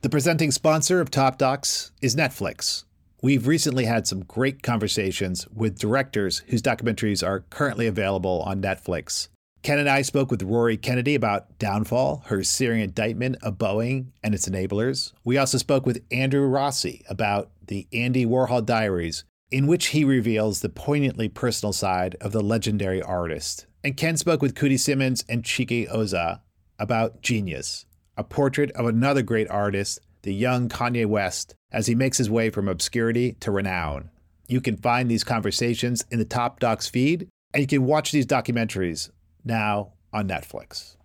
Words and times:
The 0.00 0.08
presenting 0.08 0.52
sponsor 0.52 1.00
of 1.00 1.10
Top 1.10 1.38
Docs 1.38 1.90
is 2.00 2.14
Netflix. 2.14 2.84
We've 3.20 3.48
recently 3.48 3.86
had 3.86 4.06
some 4.06 4.20
great 4.20 4.62
conversations 4.62 5.48
with 5.48 5.80
directors 5.80 6.44
whose 6.46 6.62
documentaries 6.62 7.26
are 7.26 7.40
currently 7.50 7.88
available 7.88 8.42
on 8.42 8.62
Netflix. 8.62 9.26
Ken 9.64 9.80
and 9.80 9.88
I 9.88 10.02
spoke 10.02 10.30
with 10.30 10.44
Rory 10.44 10.76
Kennedy 10.76 11.16
about 11.16 11.58
Downfall, 11.58 12.22
her 12.26 12.44
searing 12.44 12.80
indictment 12.80 13.38
of 13.42 13.58
Boeing 13.58 14.12
and 14.22 14.36
its 14.36 14.48
enablers. 14.48 15.14
We 15.24 15.36
also 15.36 15.58
spoke 15.58 15.84
with 15.84 16.04
Andrew 16.12 16.46
Rossi 16.46 17.04
about 17.08 17.50
the 17.66 17.88
Andy 17.92 18.24
Warhol 18.24 18.64
Diaries, 18.64 19.24
in 19.50 19.66
which 19.66 19.86
he 19.86 20.04
reveals 20.04 20.60
the 20.60 20.68
poignantly 20.68 21.28
personal 21.28 21.72
side 21.72 22.14
of 22.20 22.30
the 22.30 22.40
legendary 22.40 23.02
artist. 23.02 23.66
And 23.82 23.96
Ken 23.96 24.16
spoke 24.16 24.42
with 24.42 24.54
Coodie 24.54 24.78
Simmons 24.78 25.24
and 25.28 25.42
Chike 25.42 25.90
Ozah 25.90 26.40
about 26.78 27.20
Genius, 27.20 27.84
a 28.18 28.24
portrait 28.24 28.72
of 28.72 28.84
another 28.84 29.22
great 29.22 29.48
artist, 29.48 30.00
the 30.22 30.34
young 30.34 30.68
Kanye 30.68 31.06
West, 31.06 31.54
as 31.70 31.86
he 31.86 31.94
makes 31.94 32.18
his 32.18 32.28
way 32.28 32.50
from 32.50 32.68
obscurity 32.68 33.36
to 33.40 33.52
renown. 33.52 34.10
You 34.48 34.60
can 34.60 34.76
find 34.76 35.08
these 35.08 35.22
conversations 35.22 36.04
in 36.10 36.18
the 36.18 36.24
Top 36.24 36.58
Docs 36.58 36.88
feed, 36.88 37.28
and 37.54 37.60
you 37.60 37.66
can 37.68 37.84
watch 37.84 38.10
these 38.10 38.26
documentaries 38.26 39.10
now 39.44 39.92
on 40.12 40.28
Netflix. 40.28 40.96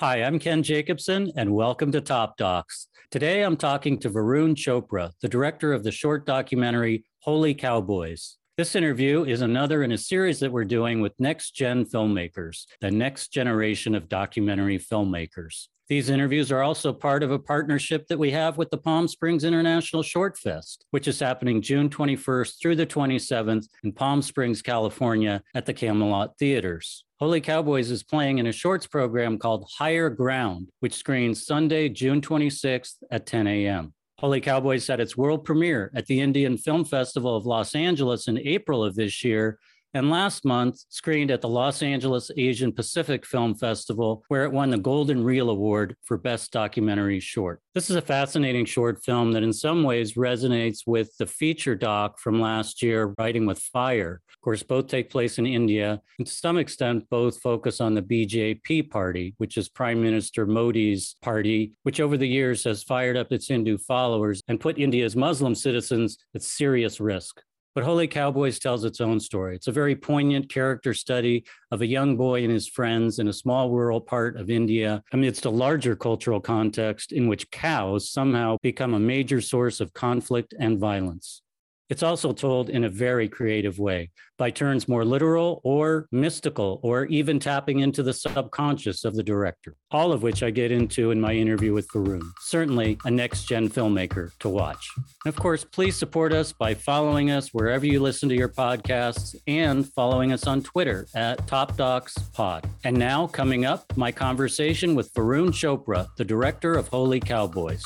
Hi, 0.00 0.22
I'm 0.22 0.38
Ken 0.38 0.62
Jacobson, 0.62 1.30
and 1.36 1.54
welcome 1.54 1.92
to 1.92 2.00
Top 2.00 2.38
Docs. 2.38 2.86
Today 3.10 3.42
I'm 3.42 3.58
talking 3.58 3.98
to 3.98 4.08
Varun 4.08 4.54
Chopra, 4.54 5.12
the 5.20 5.28
director 5.28 5.74
of 5.74 5.84
the 5.84 5.92
short 5.92 6.24
documentary 6.24 7.04
Holy 7.18 7.52
Cowboys. 7.52 8.38
This 8.56 8.74
interview 8.74 9.24
is 9.24 9.42
another 9.42 9.82
in 9.82 9.92
a 9.92 9.98
series 9.98 10.40
that 10.40 10.50
we're 10.50 10.64
doing 10.64 11.02
with 11.02 11.12
next 11.18 11.50
gen 11.50 11.84
filmmakers, 11.84 12.64
the 12.80 12.90
next 12.90 13.30
generation 13.30 13.94
of 13.94 14.08
documentary 14.08 14.78
filmmakers. 14.78 15.68
These 15.90 16.08
interviews 16.08 16.52
are 16.52 16.62
also 16.62 16.92
part 16.92 17.24
of 17.24 17.32
a 17.32 17.38
partnership 17.40 18.06
that 18.06 18.18
we 18.18 18.30
have 18.30 18.56
with 18.56 18.70
the 18.70 18.78
Palm 18.78 19.08
Springs 19.08 19.42
International 19.42 20.04
Short 20.04 20.38
Fest, 20.38 20.86
which 20.92 21.08
is 21.08 21.18
happening 21.18 21.60
June 21.60 21.90
21st 21.90 22.60
through 22.62 22.76
the 22.76 22.86
27th 22.86 23.66
in 23.82 23.90
Palm 23.90 24.22
Springs, 24.22 24.62
California 24.62 25.42
at 25.52 25.66
the 25.66 25.74
Camelot 25.74 26.38
Theaters. 26.38 27.04
Holy 27.18 27.40
Cowboys 27.40 27.90
is 27.90 28.04
playing 28.04 28.38
in 28.38 28.46
a 28.46 28.52
shorts 28.52 28.86
program 28.86 29.36
called 29.36 29.68
Higher 29.78 30.10
Ground, 30.10 30.70
which 30.78 30.94
screens 30.94 31.44
Sunday, 31.44 31.88
June 31.88 32.20
26th 32.20 32.98
at 33.10 33.26
10 33.26 33.48
a.m. 33.48 33.92
Holy 34.20 34.40
Cowboys 34.40 34.86
had 34.86 35.00
its 35.00 35.16
world 35.16 35.44
premiere 35.44 35.90
at 35.96 36.06
the 36.06 36.20
Indian 36.20 36.56
Film 36.56 36.84
Festival 36.84 37.34
of 37.34 37.46
Los 37.46 37.74
Angeles 37.74 38.28
in 38.28 38.38
April 38.38 38.84
of 38.84 38.94
this 38.94 39.24
year 39.24 39.58
and 39.94 40.10
last 40.10 40.44
month 40.44 40.84
screened 40.88 41.30
at 41.30 41.40
the 41.40 41.48
Los 41.48 41.82
Angeles 41.82 42.30
Asian 42.36 42.72
Pacific 42.72 43.26
Film 43.26 43.54
Festival, 43.54 44.22
where 44.28 44.44
it 44.44 44.52
won 44.52 44.70
the 44.70 44.78
Golden 44.78 45.24
Reel 45.24 45.50
Award 45.50 45.96
for 46.04 46.16
Best 46.16 46.52
Documentary 46.52 47.20
Short. 47.20 47.60
This 47.74 47.90
is 47.90 47.96
a 47.96 48.02
fascinating 48.02 48.64
short 48.64 49.02
film 49.04 49.32
that, 49.32 49.42
in 49.42 49.52
some 49.52 49.82
ways, 49.82 50.14
resonates 50.14 50.80
with 50.86 51.16
the 51.18 51.26
feature 51.26 51.74
doc 51.74 52.18
from 52.18 52.40
last 52.40 52.82
year, 52.82 53.14
Writing 53.18 53.46
with 53.46 53.58
Fire. 53.58 54.20
Of 54.28 54.40
course, 54.40 54.62
both 54.62 54.86
take 54.86 55.10
place 55.10 55.38
in 55.38 55.46
India, 55.46 56.00
and 56.18 56.26
to 56.26 56.32
some 56.32 56.56
extent, 56.56 57.08
both 57.10 57.40
focus 57.40 57.80
on 57.80 57.94
the 57.94 58.02
BJP 58.02 58.90
party, 58.90 59.34
which 59.38 59.56
is 59.56 59.68
Prime 59.68 60.00
Minister 60.02 60.46
Modi's 60.46 61.16
party, 61.20 61.72
which 61.82 62.00
over 62.00 62.16
the 62.16 62.28
years 62.28 62.64
has 62.64 62.82
fired 62.82 63.16
up 63.16 63.32
its 63.32 63.48
Hindu 63.48 63.78
followers 63.78 64.42
and 64.48 64.60
put 64.60 64.78
India's 64.78 65.16
Muslim 65.16 65.54
citizens 65.54 66.16
at 66.34 66.42
serious 66.42 67.00
risk. 67.00 67.42
But 67.74 67.84
Holy 67.84 68.08
Cowboys 68.08 68.58
tells 68.58 68.84
its 68.84 69.00
own 69.00 69.20
story. 69.20 69.54
It's 69.54 69.68
a 69.68 69.72
very 69.72 69.94
poignant 69.94 70.48
character 70.48 70.92
study 70.92 71.44
of 71.70 71.82
a 71.82 71.86
young 71.86 72.16
boy 72.16 72.42
and 72.42 72.50
his 72.50 72.66
friends 72.66 73.20
in 73.20 73.28
a 73.28 73.32
small 73.32 73.70
rural 73.70 74.00
part 74.00 74.36
of 74.36 74.50
India 74.50 75.04
amidst 75.12 75.44
a 75.44 75.50
larger 75.50 75.94
cultural 75.94 76.40
context 76.40 77.12
in 77.12 77.28
which 77.28 77.50
cows 77.52 78.10
somehow 78.10 78.56
become 78.60 78.94
a 78.94 78.98
major 78.98 79.40
source 79.40 79.80
of 79.80 79.92
conflict 79.92 80.52
and 80.58 80.80
violence. 80.80 81.42
It's 81.90 82.04
also 82.04 82.32
told 82.32 82.70
in 82.70 82.84
a 82.84 82.88
very 82.88 83.28
creative 83.28 83.80
way, 83.80 84.10
by 84.38 84.50
turns 84.50 84.88
more 84.88 85.04
literal 85.04 85.60
or 85.64 86.06
mystical, 86.12 86.78
or 86.84 87.04
even 87.06 87.40
tapping 87.40 87.80
into 87.80 88.04
the 88.04 88.12
subconscious 88.12 89.04
of 89.04 89.16
the 89.16 89.24
director, 89.24 89.74
all 89.90 90.12
of 90.12 90.22
which 90.22 90.44
I 90.44 90.50
get 90.50 90.70
into 90.70 91.10
in 91.10 91.20
my 91.20 91.34
interview 91.34 91.74
with 91.74 91.88
Varun. 91.88 92.22
Certainly 92.40 92.98
a 93.04 93.10
next 93.10 93.48
gen 93.48 93.68
filmmaker 93.68 94.30
to 94.38 94.48
watch. 94.48 94.88
And 94.96 95.34
of 95.34 95.36
course, 95.36 95.64
please 95.64 95.96
support 95.96 96.32
us 96.32 96.52
by 96.52 96.74
following 96.74 97.32
us 97.32 97.48
wherever 97.52 97.84
you 97.84 98.00
listen 98.00 98.28
to 98.28 98.36
your 98.36 98.48
podcasts 98.48 99.34
and 99.48 99.86
following 99.92 100.32
us 100.32 100.46
on 100.46 100.62
Twitter 100.62 101.08
at 101.14 101.44
Top 101.48 101.76
Docs 101.76 102.16
Pod. 102.32 102.70
And 102.84 102.96
now, 102.96 103.26
coming 103.26 103.64
up, 103.66 103.84
my 103.96 104.12
conversation 104.12 104.94
with 104.94 105.12
Varun 105.12 105.48
Chopra, 105.48 106.06
the 106.16 106.24
director 106.24 106.74
of 106.74 106.86
Holy 106.86 107.18
Cowboys. 107.18 107.82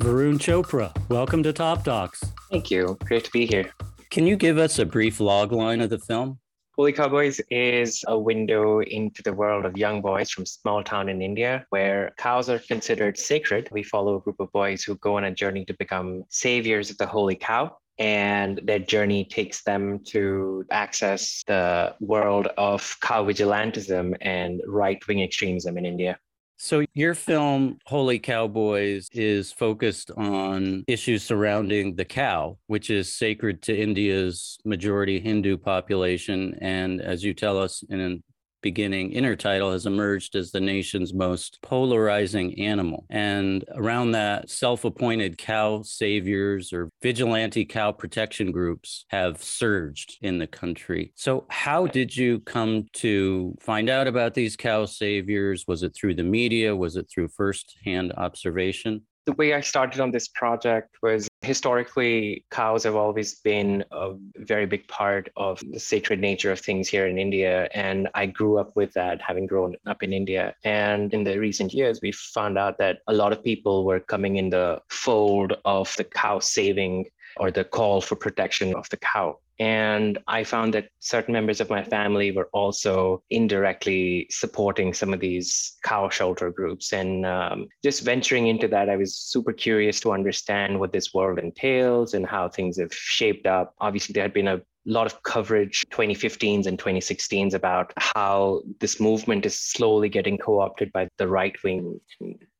Varun 0.00 0.38
Chopra, 0.38 0.96
welcome 1.08 1.42
to 1.42 1.52
Top 1.52 1.82
Docs. 1.82 2.22
Thank 2.52 2.70
you. 2.70 2.96
Great 3.04 3.24
to 3.24 3.30
be 3.32 3.46
here. 3.46 3.72
Can 4.10 4.28
you 4.28 4.36
give 4.36 4.56
us 4.56 4.78
a 4.78 4.86
brief 4.86 5.18
logline 5.18 5.82
of 5.82 5.90
the 5.90 5.98
film? 5.98 6.38
Holy 6.76 6.92
Cowboys 6.92 7.40
is 7.50 8.04
a 8.06 8.16
window 8.16 8.80
into 8.80 9.24
the 9.24 9.32
world 9.32 9.64
of 9.64 9.76
young 9.76 10.00
boys 10.00 10.30
from 10.30 10.46
small 10.46 10.84
town 10.84 11.08
in 11.08 11.20
India 11.20 11.66
where 11.70 12.12
cows 12.16 12.48
are 12.48 12.60
considered 12.60 13.18
sacred. 13.18 13.68
We 13.72 13.82
follow 13.82 14.14
a 14.14 14.20
group 14.20 14.38
of 14.38 14.52
boys 14.52 14.84
who 14.84 14.94
go 14.98 15.16
on 15.16 15.24
a 15.24 15.32
journey 15.32 15.64
to 15.64 15.74
become 15.74 16.22
saviors 16.28 16.90
of 16.90 16.98
the 16.98 17.06
holy 17.06 17.34
cow. 17.34 17.76
And 17.98 18.60
their 18.62 18.78
journey 18.78 19.24
takes 19.24 19.64
them 19.64 19.98
to 20.10 20.64
access 20.70 21.42
the 21.48 21.96
world 21.98 22.46
of 22.56 22.96
cow 23.00 23.24
vigilantism 23.24 24.16
and 24.20 24.60
right 24.64 25.04
wing 25.08 25.24
extremism 25.24 25.76
in 25.76 25.84
India. 25.84 26.20
So, 26.60 26.84
your 26.92 27.14
film, 27.14 27.78
Holy 27.86 28.18
Cowboys, 28.18 29.08
is 29.12 29.52
focused 29.52 30.10
on 30.16 30.82
issues 30.88 31.22
surrounding 31.22 31.94
the 31.94 32.04
cow, 32.04 32.58
which 32.66 32.90
is 32.90 33.14
sacred 33.14 33.62
to 33.62 33.80
India's 33.80 34.58
majority 34.64 35.20
Hindu 35.20 35.56
population. 35.56 36.58
And 36.60 37.00
as 37.00 37.22
you 37.22 37.32
tell 37.32 37.58
us 37.58 37.84
in 37.88 38.24
beginning 38.62 39.12
intertitle 39.12 39.72
has 39.72 39.86
emerged 39.86 40.34
as 40.34 40.50
the 40.50 40.60
nation's 40.60 41.14
most 41.14 41.58
polarizing 41.62 42.58
animal. 42.60 43.06
And 43.10 43.64
around 43.74 44.12
that, 44.12 44.50
self 44.50 44.84
appointed 44.84 45.38
cow 45.38 45.82
saviors 45.82 46.72
or 46.72 46.90
vigilante 47.02 47.64
cow 47.64 47.92
protection 47.92 48.50
groups 48.50 49.04
have 49.08 49.42
surged 49.42 50.18
in 50.22 50.38
the 50.38 50.46
country. 50.46 51.12
So, 51.16 51.46
how 51.48 51.86
did 51.86 52.16
you 52.16 52.40
come 52.40 52.86
to 52.94 53.54
find 53.60 53.88
out 53.88 54.06
about 54.06 54.34
these 54.34 54.56
cow 54.56 54.86
saviors? 54.86 55.64
Was 55.66 55.82
it 55.82 55.94
through 55.94 56.14
the 56.14 56.24
media? 56.24 56.74
Was 56.74 56.96
it 56.96 57.08
through 57.12 57.28
firsthand 57.28 58.12
observation? 58.16 59.02
the 59.28 59.34
way 59.34 59.52
I 59.52 59.60
started 59.60 60.00
on 60.00 60.10
this 60.10 60.26
project 60.26 60.96
was 61.02 61.27
historically, 61.42 62.44
cows 62.50 62.84
have 62.84 62.96
always 62.96 63.36
been 63.40 63.84
a 63.92 64.14
very 64.36 64.66
big 64.66 64.86
part 64.88 65.30
of 65.36 65.62
the 65.70 65.78
sacred 65.78 66.20
nature 66.20 66.50
of 66.50 66.60
things 66.60 66.88
here 66.88 67.06
in 67.06 67.18
India. 67.18 67.68
And 67.74 68.08
I 68.14 68.26
grew 68.26 68.58
up 68.58 68.74
with 68.74 68.92
that, 68.94 69.20
having 69.20 69.46
grown 69.46 69.76
up 69.86 70.02
in 70.02 70.12
India. 70.12 70.54
And 70.64 71.12
in 71.14 71.24
the 71.24 71.38
recent 71.38 71.72
years, 71.72 72.00
we 72.02 72.12
found 72.12 72.58
out 72.58 72.78
that 72.78 72.98
a 73.06 73.12
lot 73.12 73.32
of 73.32 73.44
people 73.44 73.84
were 73.84 74.00
coming 74.00 74.36
in 74.36 74.50
the 74.50 74.82
fold 74.88 75.56
of 75.64 75.94
the 75.96 76.04
cow 76.04 76.40
saving 76.40 77.06
or 77.38 77.50
the 77.50 77.64
call 77.64 78.00
for 78.00 78.16
protection 78.16 78.74
of 78.74 78.88
the 78.90 78.96
cow. 78.96 79.38
And 79.60 80.18
I 80.28 80.44
found 80.44 80.72
that 80.74 80.88
certain 81.00 81.32
members 81.32 81.60
of 81.60 81.68
my 81.68 81.82
family 81.82 82.30
were 82.30 82.48
also 82.52 83.24
indirectly 83.30 84.28
supporting 84.30 84.94
some 84.94 85.12
of 85.12 85.18
these 85.18 85.76
cow 85.82 86.08
shelter 86.10 86.50
groups. 86.50 86.92
And 86.92 87.26
um, 87.26 87.66
just 87.82 88.04
venturing 88.04 88.46
into 88.46 88.68
that, 88.68 88.88
I 88.88 88.96
was 88.96 89.16
super 89.16 89.52
curious 89.52 89.98
to 90.00 90.12
understand 90.12 90.78
what 90.78 90.92
this 90.92 91.12
world 91.12 91.40
entails 91.40 92.14
and 92.14 92.24
how 92.24 92.48
things 92.48 92.78
have 92.78 92.94
shaped 92.94 93.46
up. 93.46 93.74
Obviously, 93.80 94.12
there 94.12 94.22
had 94.22 94.32
been 94.32 94.46
a 94.46 94.60
lot 94.86 95.06
of 95.06 95.22
coverage 95.22 95.84
2015s 95.90 96.66
and 96.66 96.78
2016s 96.78 97.52
about 97.52 97.92
how 97.96 98.62
this 98.80 99.00
movement 99.00 99.44
is 99.44 99.58
slowly 99.58 100.08
getting 100.08 100.38
co-opted 100.38 100.92
by 100.92 101.08
the 101.18 101.28
right 101.28 101.56
wing 101.64 102.00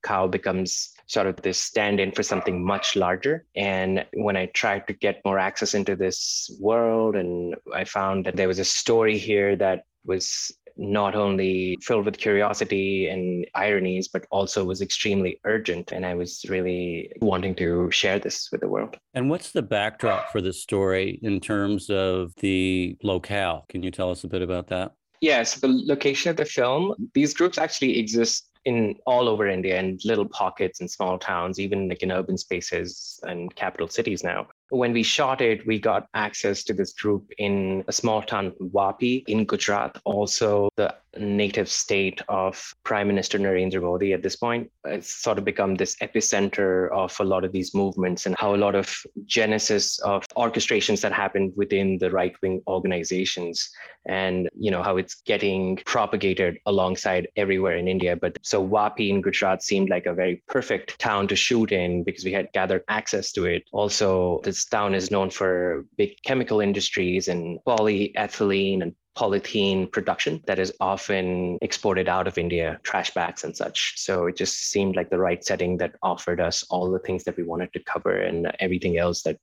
cow 0.09 0.27
becomes 0.27 0.91
sort 1.07 1.27
of 1.27 1.37
this 1.37 1.61
stand 1.71 2.01
in 2.01 2.13
for 2.13 2.23
something 2.23 2.65
much 2.65 2.97
larger. 2.97 3.45
And 3.55 4.05
when 4.13 4.37
I 4.37 4.47
tried 4.47 4.87
to 4.89 4.93
get 4.93 5.23
more 5.25 5.39
access 5.39 5.75
into 5.75 5.97
this 5.97 6.51
world, 6.61 7.17
and 7.17 7.55
I 7.75 7.85
found 7.85 8.27
that 8.27 8.37
there 8.37 8.49
was 8.49 8.59
a 8.59 8.65
story 8.65 9.17
here 9.19 9.57
that 9.57 9.85
was 10.05 10.53
not 10.77 11.15
only 11.15 11.77
filled 11.83 12.05
with 12.05 12.19
curiosity 12.19 13.09
and 13.09 13.45
ironies, 13.55 14.07
but 14.07 14.25
also 14.31 14.65
was 14.65 14.81
extremely 14.81 15.41
urgent. 15.45 15.93
And 15.93 16.07
I 16.07 16.15
was 16.15 16.45
really 16.49 17.11
wanting 17.21 17.55
to 17.57 17.91
share 17.91 18.19
this 18.21 18.49
with 18.53 18.61
the 18.61 18.69
world. 18.69 18.97
And 19.15 19.29
what's 19.29 19.51
the 19.51 19.63
backdrop 19.63 20.31
for 20.31 20.41
this 20.41 20.63
story 20.63 21.19
in 21.23 21.41
terms 21.41 21.91
of 21.91 22.33
the 22.37 22.97
locale? 23.03 23.65
Can 23.69 23.83
you 23.83 23.91
tell 23.91 24.11
us 24.11 24.23
a 24.25 24.29
bit 24.29 24.43
about 24.43 24.69
that? 24.69 24.93
Yes, 25.21 25.31
yeah, 25.31 25.43
so 25.43 25.67
the 25.67 25.73
location 25.85 26.31
of 26.31 26.37
the 26.37 26.45
film, 26.45 26.95
these 27.13 27.35
groups 27.35 27.59
actually 27.59 27.99
exist 27.99 28.49
in 28.69 28.95
all 29.07 29.29
over 29.29 29.49
India 29.49 29.79
and 29.79 29.99
little 30.05 30.29
pockets 30.29 30.81
and 30.81 30.91
small 30.91 31.19
towns, 31.19 31.59
even 31.59 31.89
like 31.89 32.03
in 32.03 32.13
urban 32.13 32.37
spaces 32.37 33.19
and 33.23 33.55
capital 33.57 33.89
cities 33.89 34.23
now. 34.23 34.47
When 34.69 34.93
we 34.93 35.03
shot 35.03 35.41
it, 35.41 35.67
we 35.67 35.79
got 35.79 36.07
access 36.13 36.63
to 36.65 36.75
this 36.75 36.93
group 36.93 37.33
in 37.39 37.83
a 37.89 37.93
small 37.93 38.21
town, 38.21 38.53
Vapi, 38.61 39.25
in 39.27 39.47
Gujarat, 39.47 39.97
also 40.05 40.69
the 40.77 40.95
native 41.17 41.69
state 41.69 42.21
of 42.29 42.75
Prime 42.85 43.09
Minister 43.09 43.39
Narendra 43.39 43.83
Modi 43.83 44.13
at 44.13 44.23
this 44.23 44.37
point. 44.37 44.71
It's 44.85 45.13
sort 45.13 45.39
of 45.39 45.45
become 45.45 45.75
this 45.75 45.97
epicenter 45.97 46.91
of 46.93 47.19
a 47.21 47.25
lot 47.25 47.45
of 47.45 47.53
these 47.53 47.75
movements 47.75 48.27
and 48.27 48.37
how 48.39 48.55
a 48.55 48.57
lot 48.57 48.75
of 48.75 48.95
genesis 49.25 49.99
of 50.01 50.27
orchestrations 50.37 51.01
that 51.03 51.13
happened 51.13 51.53
within 51.57 51.99
the 51.99 52.11
right 52.11 52.35
wing 52.43 52.63
organizations 52.67 53.71
and 54.07 54.49
you 54.59 54.71
know 54.71 54.83
how 54.83 54.97
it's 54.97 55.17
getting 55.27 55.77
propagated 55.85 56.59
alongside 56.67 57.29
everywhere 57.37 57.77
in 57.77 57.87
India. 57.87 58.17
But 58.17 58.39
so 58.43 58.67
Vapi 58.67 59.11
in 59.11 59.21
Gujarat 59.21 59.63
seemed 59.63 59.91
like 59.91 60.07
a 60.07 60.15
very 60.15 60.43
perfect 60.49 60.99
town 60.99 61.29
to 61.29 61.37
shoot 61.37 61.73
in 61.73 62.05
because 62.05 62.25
we 62.25 62.33
had 62.33 62.51
gathered 62.53 62.85
access 62.89 63.33
to 63.33 63.45
it. 63.45 63.65
Also, 63.73 64.41
this 64.45 64.65
town 64.65 64.95
is 64.95 65.11
known 65.11 65.31
for 65.31 65.85
big 65.97 66.21
chemical 66.25 66.61
industries 66.61 67.29
and 67.29 67.59
polyethylene 67.67 68.83
and 68.83 68.95
polythene 69.19 69.91
production 69.91 70.41
that 70.47 70.61
is 70.61 70.73
often 70.79 71.59
exported 71.61 72.09
out 72.09 72.29
of 72.29 72.39
India, 72.39 72.79
trash 72.85 73.13
bags 73.15 73.43
and 73.43 73.57
such. 73.57 73.95
So 73.97 74.27
it 74.27 74.37
just 74.37 74.71
seemed 74.71 74.95
like 74.95 75.11
the 75.11 75.19
right 75.19 75.45
setting 75.45 75.79
that 75.79 75.97
offered 76.03 76.41
us 76.41 76.65
all 76.71 76.89
the 76.89 77.01
things 77.01 77.25
that 77.25 77.37
we 77.37 77.43
wanted 77.43 77.73
to 77.73 77.81
cover 77.81 78.17
and 78.17 78.53
everything 78.61 78.97
else 78.97 79.23
that 79.23 79.37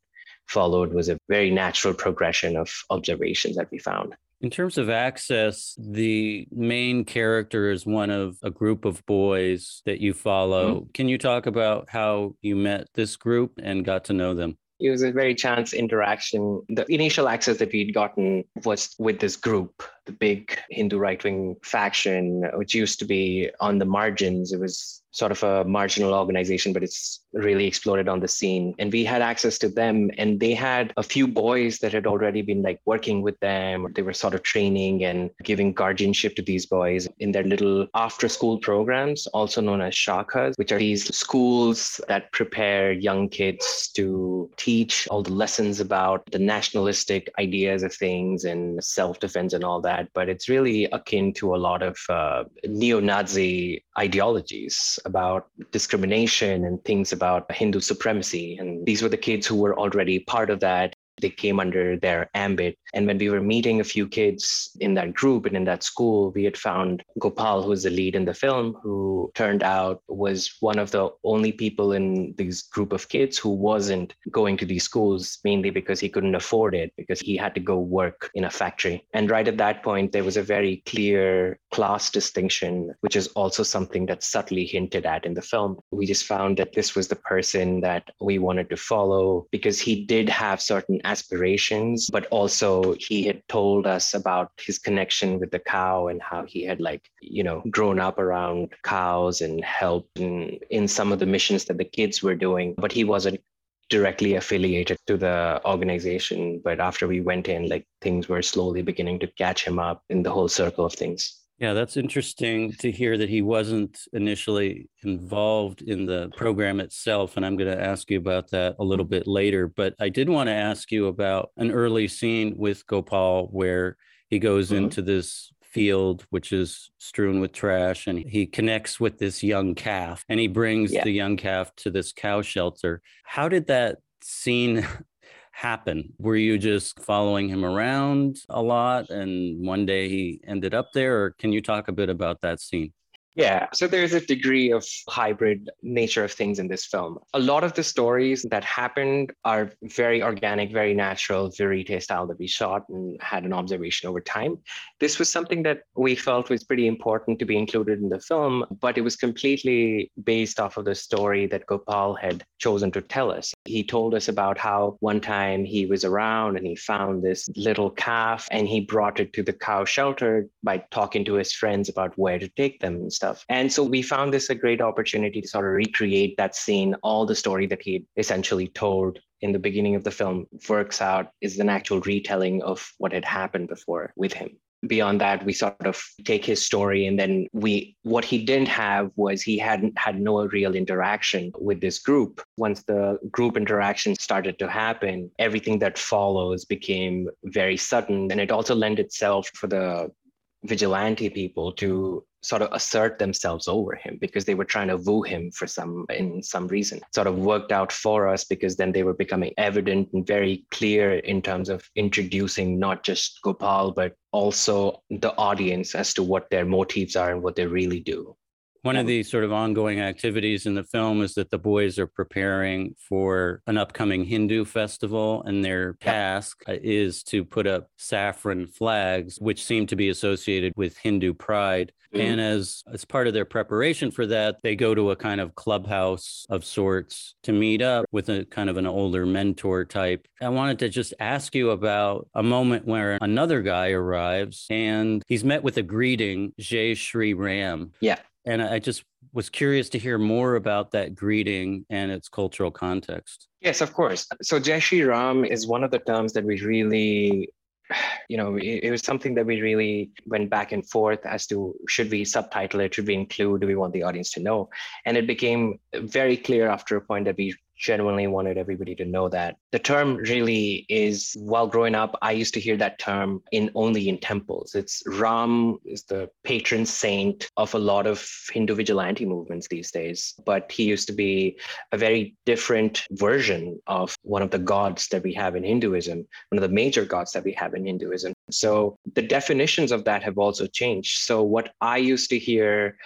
followed 0.48 0.94
was 0.94 1.10
a 1.10 1.18
very 1.27 1.51
natural 1.51 1.94
progression 1.94 2.56
of 2.56 2.72
observations 2.89 3.57
that 3.57 3.69
we 3.69 3.77
found. 3.77 4.16
In 4.39 4.50
terms 4.50 4.77
of 4.77 4.89
access, 4.89 5.75
the 5.78 6.48
main 6.51 7.04
character 7.04 7.69
is 7.69 7.86
one 7.86 8.12
of 8.12 8.38
a 8.44 8.51
group 8.51 8.86
of 8.86 9.06
boys 9.06 9.81
that 9.86 10.00
you 10.00 10.13
follow. 10.13 10.75
Mm-hmm. 10.75 10.92
Can 10.94 11.10
you 11.10 11.18
talk 11.18 11.48
about 11.48 11.89
how 11.89 12.36
you 12.42 12.56
met 12.56 12.88
this 12.94 13.18
group 13.18 13.60
and 13.62 13.83
got 13.83 14.06
to 14.06 14.13
know 14.13 14.33
them? 14.33 14.57
It 14.80 14.89
was 14.89 15.04
a 15.04 15.12
very 15.12 15.36
chance 15.36 15.74
interaction. 15.74 16.62
The 16.69 16.86
initial 16.94 17.27
access 17.27 17.57
that 17.57 17.72
we'd 17.72 17.94
gotten 17.94 18.44
was 18.63 18.95
with 19.00 19.19
this 19.19 19.36
group, 19.36 19.83
the 20.06 20.12
big 20.12 20.57
Hindu 20.69 20.98
right 20.98 21.24
wing 21.24 21.56
faction, 21.63 22.44
which 22.54 22.74
used 22.74 23.00
to 23.00 23.06
be 23.06 23.50
on 23.60 23.80
the 23.80 23.86
margins. 23.86 24.52
It 24.52 24.60
was 24.60 25.02
sort 25.16 25.31
of 25.31 25.42
a 25.44 25.63
marginal 25.63 26.13
organization, 26.13 26.74
but 26.74 26.84
it's 26.84 27.22
really 27.31 27.66
exploded 27.66 28.10
on 28.10 28.19
the 28.19 28.28
scene. 28.28 28.75
And 28.78 28.92
we 28.92 29.06
had 29.06 29.22
access 29.22 29.57
to 29.60 29.69
them, 29.69 30.12
and 30.18 30.42
they 30.42 30.54
had 30.54 30.92
a 30.98 31.04
few 31.04 31.25
boys 31.25 31.80
that 31.80 31.94
had 31.94 32.06
already 32.06 32.42
been 32.42 32.62
like 32.62 32.81
working 32.86 33.22
with 33.22 33.40
them. 33.40 33.88
They 33.96 34.02
were 34.02 34.13
sort 34.13 34.34
of 34.34 34.44
training 34.44 35.06
and 35.06 35.30
giving 35.42 35.72
guardianship 35.72 36.36
to 36.36 36.42
these 36.42 36.66
boys 36.66 37.07
in 37.19 37.31
their 37.31 37.44
little 37.44 37.88
after 37.96 38.28
school 38.28 38.57
programs, 38.57 39.25
also 39.28 39.62
known 39.62 39.81
as 39.81 39.94
shakhas, 39.94 40.57
which 40.57 40.74
are 40.74 40.80
these 40.80 41.16
schools 41.16 42.02
that 42.10 42.34
prepare 42.34 42.92
young 42.92 43.30
kids 43.30 43.88
to 43.96 44.50
teach 44.57 45.07
all 45.10 45.24
the 45.24 45.31
lessons 45.31 45.80
about 45.80 46.25
the 46.31 46.40
nationalistic 46.40 47.31
ideas 47.40 47.84
of 47.84 47.94
things 47.94 48.44
and 48.44 48.84
self 48.84 49.22
defense 49.22 49.54
and 49.54 49.63
all 49.63 49.80
that. 49.80 49.94
But 50.13 50.30
it's 50.30 50.50
really 50.50 50.86
akin 50.86 51.33
to 51.33 51.56
a 51.56 51.57
lot 51.57 51.81
of 51.81 51.97
uh, 52.09 52.44
neo 52.65 53.00
Nazi 53.00 53.83
ideologies 53.97 55.00
about 55.06 55.47
discrimination 55.71 56.65
and 56.65 56.83
things 56.83 57.12
about 57.12 57.51
Hindu 57.51 57.80
supremacy. 57.80 58.57
And 58.59 58.86
these 58.86 59.01
were 59.01 59.09
the 59.09 59.18
kids 59.18 59.47
who 59.47 59.56
were 59.56 59.77
already 59.77 60.19
part 60.19 60.50
of 60.50 60.59
that 60.62 60.95
they 61.21 61.30
came 61.30 61.59
under 61.59 61.97
their 61.97 62.30
ambit. 62.33 62.77
And 62.95 63.06
when 63.06 63.18
we 63.18 63.30
were 63.30 63.42
meeting 63.42 63.81
a 63.81 63.83
few 63.83 64.07
kids 64.07 64.75
in 64.80 64.94
that 64.95 65.13
group 65.13 65.45
and 65.45 65.56
in 65.56 65.65
that 65.65 65.83
school, 65.83 66.31
we 66.31 66.45
had 66.45 66.57
found 66.57 67.03
Gopal, 67.19 67.62
who 67.62 67.69
was 67.69 67.83
the 67.83 67.89
lead 67.89 68.15
in 68.15 68.25
the 68.25 68.33
film, 68.33 68.77
who 68.81 69.31
turned 69.36 69.63
out 69.63 70.01
was 70.07 70.56
one 70.62 70.80
of 70.80 70.92
the 70.92 71.09
only 71.24 71.51
people 71.51 71.92
in 71.92 72.33
this 72.38 72.62
group 72.63 72.94
of 72.94 73.09
kids 73.09 73.38
who 73.38 73.50
wasn't 73.50 74.15
going 74.31 74.56
to 74.57 74.65
these 74.65 74.86
schools, 74.86 75.39
mainly 75.44 75.69
because 75.69 76.00
he 76.00 76.09
couldn't 76.09 76.36
afford 76.36 76.74
it, 76.74 76.94
because 76.97 77.19
he 77.19 77.36
had 77.36 77.53
to 77.56 77.59
go 77.59 77.77
work 77.77 78.31
in 78.33 78.45
a 78.45 78.50
factory. 78.50 79.06
And 79.13 79.30
right 79.30 79.47
at 79.47 79.57
that 79.57 79.83
point, 79.83 80.13
there 80.13 80.24
was 80.24 80.38
a 80.38 80.44
very 80.44 80.81
clear 80.86 81.59
class 81.71 82.09
distinction, 82.09 82.94
which 83.01 83.18
is 83.18 83.27
also 83.36 83.63
something 83.63 84.06
that's 84.06 84.31
subtly 84.31 84.65
hinted 84.65 85.06
at 85.06 85.25
in 85.25 85.33
the 85.33 85.42
film. 85.42 85.77
We 85.92 86.06
just 86.06 86.25
found 86.25 86.57
that 86.57 86.74
this 86.74 86.95
was 86.95 87.09
the 87.09 87.18
person 87.18 87.81
that 87.81 88.03
we 88.21 88.39
wanted 88.39 88.69
to 88.69 88.77
follow 88.77 89.47
because 89.51 89.80
he 89.80 90.06
did 90.06 90.30
have 90.30 90.62
certain 90.62 91.01
aspirations, 91.03 92.09
but 92.09 92.25
also 92.27 92.84
he 92.93 93.23
had 93.23 93.41
told 93.47 93.87
us 93.87 94.13
about 94.13 94.51
his 94.57 94.77
connection 94.77 95.39
with 95.39 95.51
the 95.51 95.59
cow 95.59 96.07
and 96.07 96.21
how 96.21 96.45
he 96.45 96.63
had 96.63 96.79
like, 96.81 97.09
you 97.21 97.43
know, 97.43 97.63
grown 97.69 97.99
up 97.99 98.19
around 98.19 98.73
cows 98.83 99.41
and 99.41 99.63
helped 99.63 100.19
in, 100.19 100.59
in 100.69 100.87
some 100.87 101.11
of 101.11 101.19
the 101.19 101.25
missions 101.25 101.65
that 101.65 101.77
the 101.77 101.85
kids 101.85 102.21
were 102.21 102.35
doing, 102.35 102.75
but 102.77 102.91
he 102.91 103.03
wasn't 103.03 103.39
directly 103.89 104.35
affiliated 104.35 104.97
to 105.07 105.17
the 105.17 105.61
organization. 105.65 106.61
But 106.63 106.79
after 106.79 107.07
we 107.07 107.21
went 107.21 107.47
in, 107.47 107.69
like 107.69 107.85
things 108.01 108.27
were 108.27 108.41
slowly 108.41 108.81
beginning 108.81 109.19
to 109.19 109.27
catch 109.27 109.65
him 109.65 109.79
up 109.79 110.03
in 110.09 110.23
the 110.23 110.31
whole 110.31 110.47
circle 110.47 110.85
of 110.85 110.93
things. 110.93 111.44
Yeah, 111.57 111.74
that's 111.74 111.96
interesting 111.96 112.74
to 112.80 112.92
hear 112.92 113.18
that 113.18 113.30
he 113.30 113.42
wasn't 113.42 113.98
initially 114.12 114.90
involved 115.04 115.81
in 115.81 116.06
the 116.06 116.30
program 116.36 116.81
itself. 116.81 117.38
And 117.38 117.46
I'm 117.46 117.56
going 117.56 117.72
to 117.72 117.81
ask 117.81 118.10
you 118.12 118.18
about 118.18 118.52
that 118.52 118.75
a 118.78 118.84
little 118.84 119.06
bit 119.06 119.25
later. 119.25 119.68
But 119.68 119.96
I 120.00 120.10
did 120.10 120.28
want 120.28 120.48
to 120.48 120.54
ask 120.54 120.92
you 120.92 121.07
about 121.07 121.52
an 121.56 121.72
early 121.72 122.10
scene 122.10 122.56
with 122.57 122.86
Gopal 122.88 123.48
where 123.52 123.96
he 124.30 124.38
goes 124.38 124.68
mm-hmm. 124.68 124.86
into 124.86 125.02
this 125.02 125.54
field, 125.63 126.25
which 126.30 126.52
is 126.52 126.92
strewn 126.98 127.40
with 127.40 127.54
trash, 127.54 128.07
and 128.07 128.19
he 128.19 128.46
connects 128.46 129.00
with 129.00 129.18
this 129.18 129.44
young 129.44 129.75
calf 129.75 130.25
and 130.28 130.40
he 130.40 130.48
brings 130.48 130.92
yeah. 130.92 131.04
the 131.04 131.12
young 131.12 131.38
calf 131.38 131.74
to 131.75 131.90
this 131.90 132.12
cow 132.12 132.42
shelter. 132.42 133.02
How 133.24 133.48
did 133.48 133.68
that 133.68 134.00
scene 134.22 134.88
happen? 135.56 136.13
Were 136.19 136.36
you 136.36 136.57
just 136.57 137.00
following 137.00 137.48
him 137.48 137.63
around 137.63 138.38
a 138.50 138.62
lot 138.62 139.10
and 139.10 139.66
one 139.66 139.86
day 139.86 140.10
he 140.10 140.42
ended 140.46 140.74
up 140.74 140.90
there? 140.94 141.24
Or 141.24 141.31
can 141.31 141.54
you 141.54 141.62
talk 141.62 141.88
a 141.88 141.94
bit 141.94 142.10
about 142.10 142.42
that 142.42 142.60
scene? 142.60 142.92
Yeah, 143.36 143.68
so 143.74 143.88
there's 143.88 144.13
a 144.13 144.22
degree 144.22 144.72
of 144.72 144.86
hybrid 145.10 145.69
nature 145.81 146.24
of 146.24 146.31
things 146.31 146.57
in 146.60 146.69
this 146.69 146.86
film. 146.86 147.19
A 147.34 147.40
lot 147.40 147.66
of 147.66 147.74
the 147.74 147.84
stories 147.84 148.46
that 148.50 148.63
happened 148.63 149.34
are 149.44 149.72
very 149.84 150.24
organic, 150.24 150.72
very 150.72 150.94
natural, 150.94 151.50
verite 151.57 152.02
style 152.02 152.28
that 152.28 152.40
we 152.40 152.48
shot 152.48 152.84
and 152.90 153.22
had 153.22 153.44
an 153.44 153.52
observation 153.52 154.07
over 154.10 154.22
time. 154.22 154.57
This 155.02 155.19
was 155.19 155.30
something 155.30 155.63
that 155.63 155.80
we 155.96 156.16
felt 156.16 156.50
was 156.50 156.63
pretty 156.63 156.88
important 156.88 157.40
to 157.40 157.46
be 157.46 157.57
included 157.57 158.00
in 158.00 158.10
the 158.10 158.22
film, 158.22 158.66
but 158.81 158.98
it 158.98 159.02
was 159.02 159.16
completely 159.18 160.12
based 160.24 160.60
off 160.60 160.78
of 160.78 160.86
the 160.86 160.96
story 160.96 161.46
that 161.48 161.66
Gopal 161.66 162.16
had 162.16 162.44
chosen 162.60 162.92
to 162.92 163.02
tell 163.02 163.31
us. 163.31 163.54
He 163.66 163.84
told 163.84 164.14
us 164.14 164.28
about 164.28 164.57
how 164.57 164.98
one 165.00 165.19
time 165.19 165.66
he 165.66 165.86
was 165.86 166.06
around 166.06 166.56
and 166.56 166.66
he 166.66 166.76
found 166.76 167.24
this 167.24 167.50
little 167.56 167.90
calf 167.90 168.48
and 168.52 168.68
he 168.68 168.81
brought 168.81 169.19
it 169.19 169.34
to 169.34 169.44
the 169.44 169.54
cow 169.54 169.86
shelter 169.86 170.48
by 170.64 170.84
talking 170.92 171.26
to 171.26 171.34
his 171.34 171.52
friends 171.52 171.90
about 171.90 172.18
where 172.18 172.40
to 172.40 172.48
take 172.50 172.80
them 172.80 172.95
and 172.95 173.14
stuff. 173.14 173.44
And 173.50 173.72
so 173.72 173.84
we 173.84 174.02
found 174.02 174.34
this 174.34 174.50
a 174.50 174.56
great 174.56 174.81
opportunity 174.81 175.42
to 175.42 175.48
sort 175.48 175.66
of 175.66 175.72
recreate 175.72 176.38
that 176.38 176.56
scene, 176.56 176.95
all 177.02 177.26
the 177.26 177.36
story 177.36 177.66
that 177.68 177.81
he 177.81 178.06
essentially 178.18 178.68
told 178.68 179.19
in 179.42 179.52
the 179.52 179.60
beginning 179.60 179.95
of 179.95 180.04
the 180.04 180.12
film 180.12 180.45
works 180.69 181.02
out 181.02 181.30
is 181.42 181.60
an 181.60 181.69
actual 181.69 182.02
retelling 182.02 182.62
of 182.64 182.92
what 183.00 183.14
had 183.14 183.26
happened 183.26 183.68
before 183.68 184.14
with 184.16 184.34
him 184.34 184.57
beyond 184.87 185.19
that 185.21 185.44
we 185.45 185.53
sort 185.53 185.85
of 185.85 186.01
take 186.25 186.45
his 186.45 186.63
story 186.63 187.07
and 187.07 187.19
then 187.19 187.47
we 187.53 187.95
what 188.03 188.25
he 188.25 188.44
didn't 188.44 188.67
have 188.67 189.09
was 189.15 189.41
he 189.41 189.57
hadn't 189.57 189.97
had 189.97 190.19
no 190.19 190.45
real 190.47 190.75
interaction 190.75 191.51
with 191.59 191.81
this 191.81 191.99
group. 191.99 192.41
Once 192.57 192.83
the 192.83 193.17
group 193.31 193.57
interaction 193.57 194.15
started 194.15 194.59
to 194.59 194.69
happen 194.69 195.31
everything 195.39 195.79
that 195.79 195.97
follows 195.97 196.65
became 196.65 197.27
very 197.45 197.77
sudden 197.77 198.31
and 198.31 198.39
it 198.39 198.51
also 198.51 198.75
lent 198.75 198.99
itself 198.99 199.49
for 199.55 199.67
the 199.67 200.09
vigilante 200.63 201.29
people 201.29 201.71
to 201.71 202.23
sort 202.45 202.61
of 202.61 202.69
assert 202.71 203.19
themselves 203.19 203.68
over 203.68 203.95
him 203.95 204.18
because 204.21 204.45
they 204.45 204.56
were 204.56 204.66
trying 204.66 204.87
to 204.87 204.97
woo 204.97 205.21
him 205.23 205.52
for 205.52 205.68
some 205.68 206.06
in 206.09 206.44
some 206.44 206.68
reason. 206.68 206.99
Sort 207.14 207.28
of 207.28 207.37
worked 207.37 207.71
out 207.71 207.92
for 207.92 208.28
us 208.28 208.44
because 208.44 208.75
then 208.75 208.92
they 208.92 209.04
were 209.04 209.14
becoming 209.14 209.54
evident 209.57 210.09
and 210.14 210.25
very 210.25 210.66
clear 210.71 211.16
in 211.16 211.42
terms 211.42 211.69
of 211.69 211.90
introducing 211.95 212.80
not 212.80 213.04
just 213.04 213.42
gopal 213.42 213.92
but 213.92 214.16
also 214.31 215.02
the 215.09 215.35
audience 215.37 215.95
as 215.95 216.14
to 216.14 216.23
what 216.23 216.49
their 216.49 216.66
motives 216.66 217.16
are 217.16 217.31
and 217.31 217.42
what 217.42 217.56
they 217.56 217.66
really 217.66 217.99
do 217.99 218.35
one 218.85 218.97
of 218.97 219.07
the 219.07 219.23
sort 219.23 219.44
of 219.44 219.51
ongoing 219.51 219.99
activities 219.99 220.68
in 220.68 220.75
the 220.75 220.83
film 220.83 221.21
is 221.21 221.33
that 221.33 221.49
the 221.49 221.57
boys 221.57 221.97
are 221.97 222.06
preparing 222.06 222.95
for 222.97 223.61
an 223.65 223.77
upcoming 223.77 224.23
Hindu 224.23 224.63
festival, 224.63 225.42
and 225.44 225.65
their 225.65 225.94
task 225.94 226.63
is 226.68 227.23
to 227.23 227.44
put 227.44 227.65
up 227.65 227.89
saffron 227.97 228.68
flags, 228.68 229.37
which 229.39 229.63
seem 229.63 229.87
to 229.87 229.95
be 229.95 230.09
associated 230.09 230.73
with 230.75 230.97
Hindu 230.97 231.33
pride. 231.33 231.94
Mm. 232.13 232.19
And 232.19 232.42
as 232.42 232.83
as 232.94 233.04
part 233.04 233.27
of 233.27 233.33
their 233.33 233.45
preparation 233.45 234.11
for 234.11 234.27
that, 234.27 234.57
they 234.61 234.75
go 234.75 234.94
to 234.94 235.11
a 235.11 235.15
kind 235.15 235.42
of 235.42 235.56
clubhouse 235.56 236.45
of 236.49 236.63
sorts 236.63 237.33
to 237.44 237.51
meet 237.51 237.81
up 237.81 238.06
with 238.11 238.30
a 238.30 238.45
kind 238.45 238.69
of 238.69 238.77
an 238.77 238.85
older 238.85 239.25
mentor 239.25 239.83
type. 239.83 240.27
I 240.42 240.49
wanted 240.49 240.80
to 240.80 240.89
just 240.89 241.13
ask 241.19 241.56
you 241.56 241.71
about 241.71 242.30
a 242.35 242.44
moment 242.44 242.85
where 242.85 243.18
another 243.19 243.63
guy 243.63 243.89
arrives 243.89 244.68
and 244.69 245.23
he's 245.27 245.44
met 245.44 245.63
with 245.63 245.77
a 245.77 245.83
greeting, 245.83 246.54
Jai 246.59 246.94
Shri 246.94 247.33
Ram. 247.33 247.92
Yeah. 247.99 248.19
And 248.45 248.61
I 248.61 248.80
just 248.80 249.04
was 249.33 249.49
curious 249.49 249.90
to 249.90 249.99
hear 249.99 250.18
more 250.18 250.56
about 250.56 250.92
that 250.92 251.16
greeting 251.16 251.85
and 251.90 252.11
its 252.11 252.30
cultural 252.30 252.71
context. 252.71 253.47
Yes, 253.61 253.81
of 253.81 253.94
course. 253.94 254.28
So 254.42 254.59
Jai 254.59 254.80
Shri 254.80 255.04
Ram 255.04 255.44
is 255.44 255.68
one 255.68 255.83
of 255.83 255.92
the 255.92 255.99
terms 255.99 256.33
that 256.33 256.45
we 256.45 256.61
really 256.61 257.49
you 258.30 258.37
know, 258.37 258.56
it, 258.56 258.80
it, 258.83 258.92
was 258.92 259.02
something 259.02 259.35
that 259.35 259.45
we 259.45 259.61
really 259.61 260.09
went 260.25 260.49
back 260.49 260.71
and 260.71 260.87
forth 260.90 261.25
as 261.25 261.45
to 261.47 261.75
should 261.87 262.09
we 262.09 262.25
subtitle 262.25 262.80
it, 262.80 262.95
should 262.95 263.07
we 263.07 263.14
include, 263.14 263.61
do 263.61 263.68
we 263.68 263.75
want 263.75 263.94
the 263.94 264.04
audience 264.04 264.31
to 264.31 264.40
know? 264.40 264.69
And 265.06 265.18
it 265.18 265.28
became 265.28 265.80
very 265.94 266.37
clear 266.37 266.68
after 266.68 266.97
a 266.97 267.02
point 267.02 267.25
that 267.25 267.37
we 267.37 267.56
genuinely 267.77 268.27
wanted 268.27 268.57
everybody 268.57 268.95
to 268.95 269.05
know 269.05 269.29
that. 269.29 269.57
The 269.71 269.79
term 269.79 270.15
really 270.15 270.85
is, 270.89 271.35
while 271.39 271.67
growing 271.67 271.95
up, 271.95 272.17
I 272.21 272.31
used 272.31 272.53
to 272.55 272.59
hear 272.59 272.77
that 272.77 272.99
term 272.99 273.41
in 273.51 273.71
only 273.75 274.09
in 274.09 274.17
temples. 274.17 274.75
It's 274.75 275.03
Ram 275.05 275.77
is 275.85 276.03
the 276.03 276.29
patron 276.44 276.85
saint 276.85 277.49
of 277.57 277.73
a 277.73 277.79
lot 277.79 278.07
of 278.07 278.27
Hindu 278.51 278.75
vigilante 278.75 279.25
movements 279.25 279.67
these 279.67 279.91
days, 279.91 280.33
but 280.45 280.71
he 280.71 280.83
used 280.83 281.07
to 281.07 281.13
be 281.13 281.57
a 281.91 281.97
very 281.97 282.35
different 282.45 283.05
version 283.11 283.79
of 283.87 284.15
one 284.23 284.41
of 284.41 284.51
the 284.51 284.59
gods 284.59 285.07
that 285.09 285.23
we 285.23 285.33
have 285.33 285.55
in 285.55 285.63
Hinduism, 285.63 286.25
one 286.49 286.57
of 286.57 286.67
the 286.69 286.73
major 286.73 287.05
gods 287.05 287.31
that 287.33 287.44
we 287.44 287.51
have 287.53 287.73
in 287.73 287.85
Hinduism. 287.85 288.33
So 288.51 288.97
the 289.13 289.21
definitions 289.21 289.91
of 289.91 290.05
that 290.05 290.23
have 290.23 290.37
also 290.37 290.67
changed. 290.67 291.23
So 291.23 291.44
what 291.44 291.73
I 291.81 291.97
used 291.97 292.29
to 292.29 292.39
hear 292.39 292.97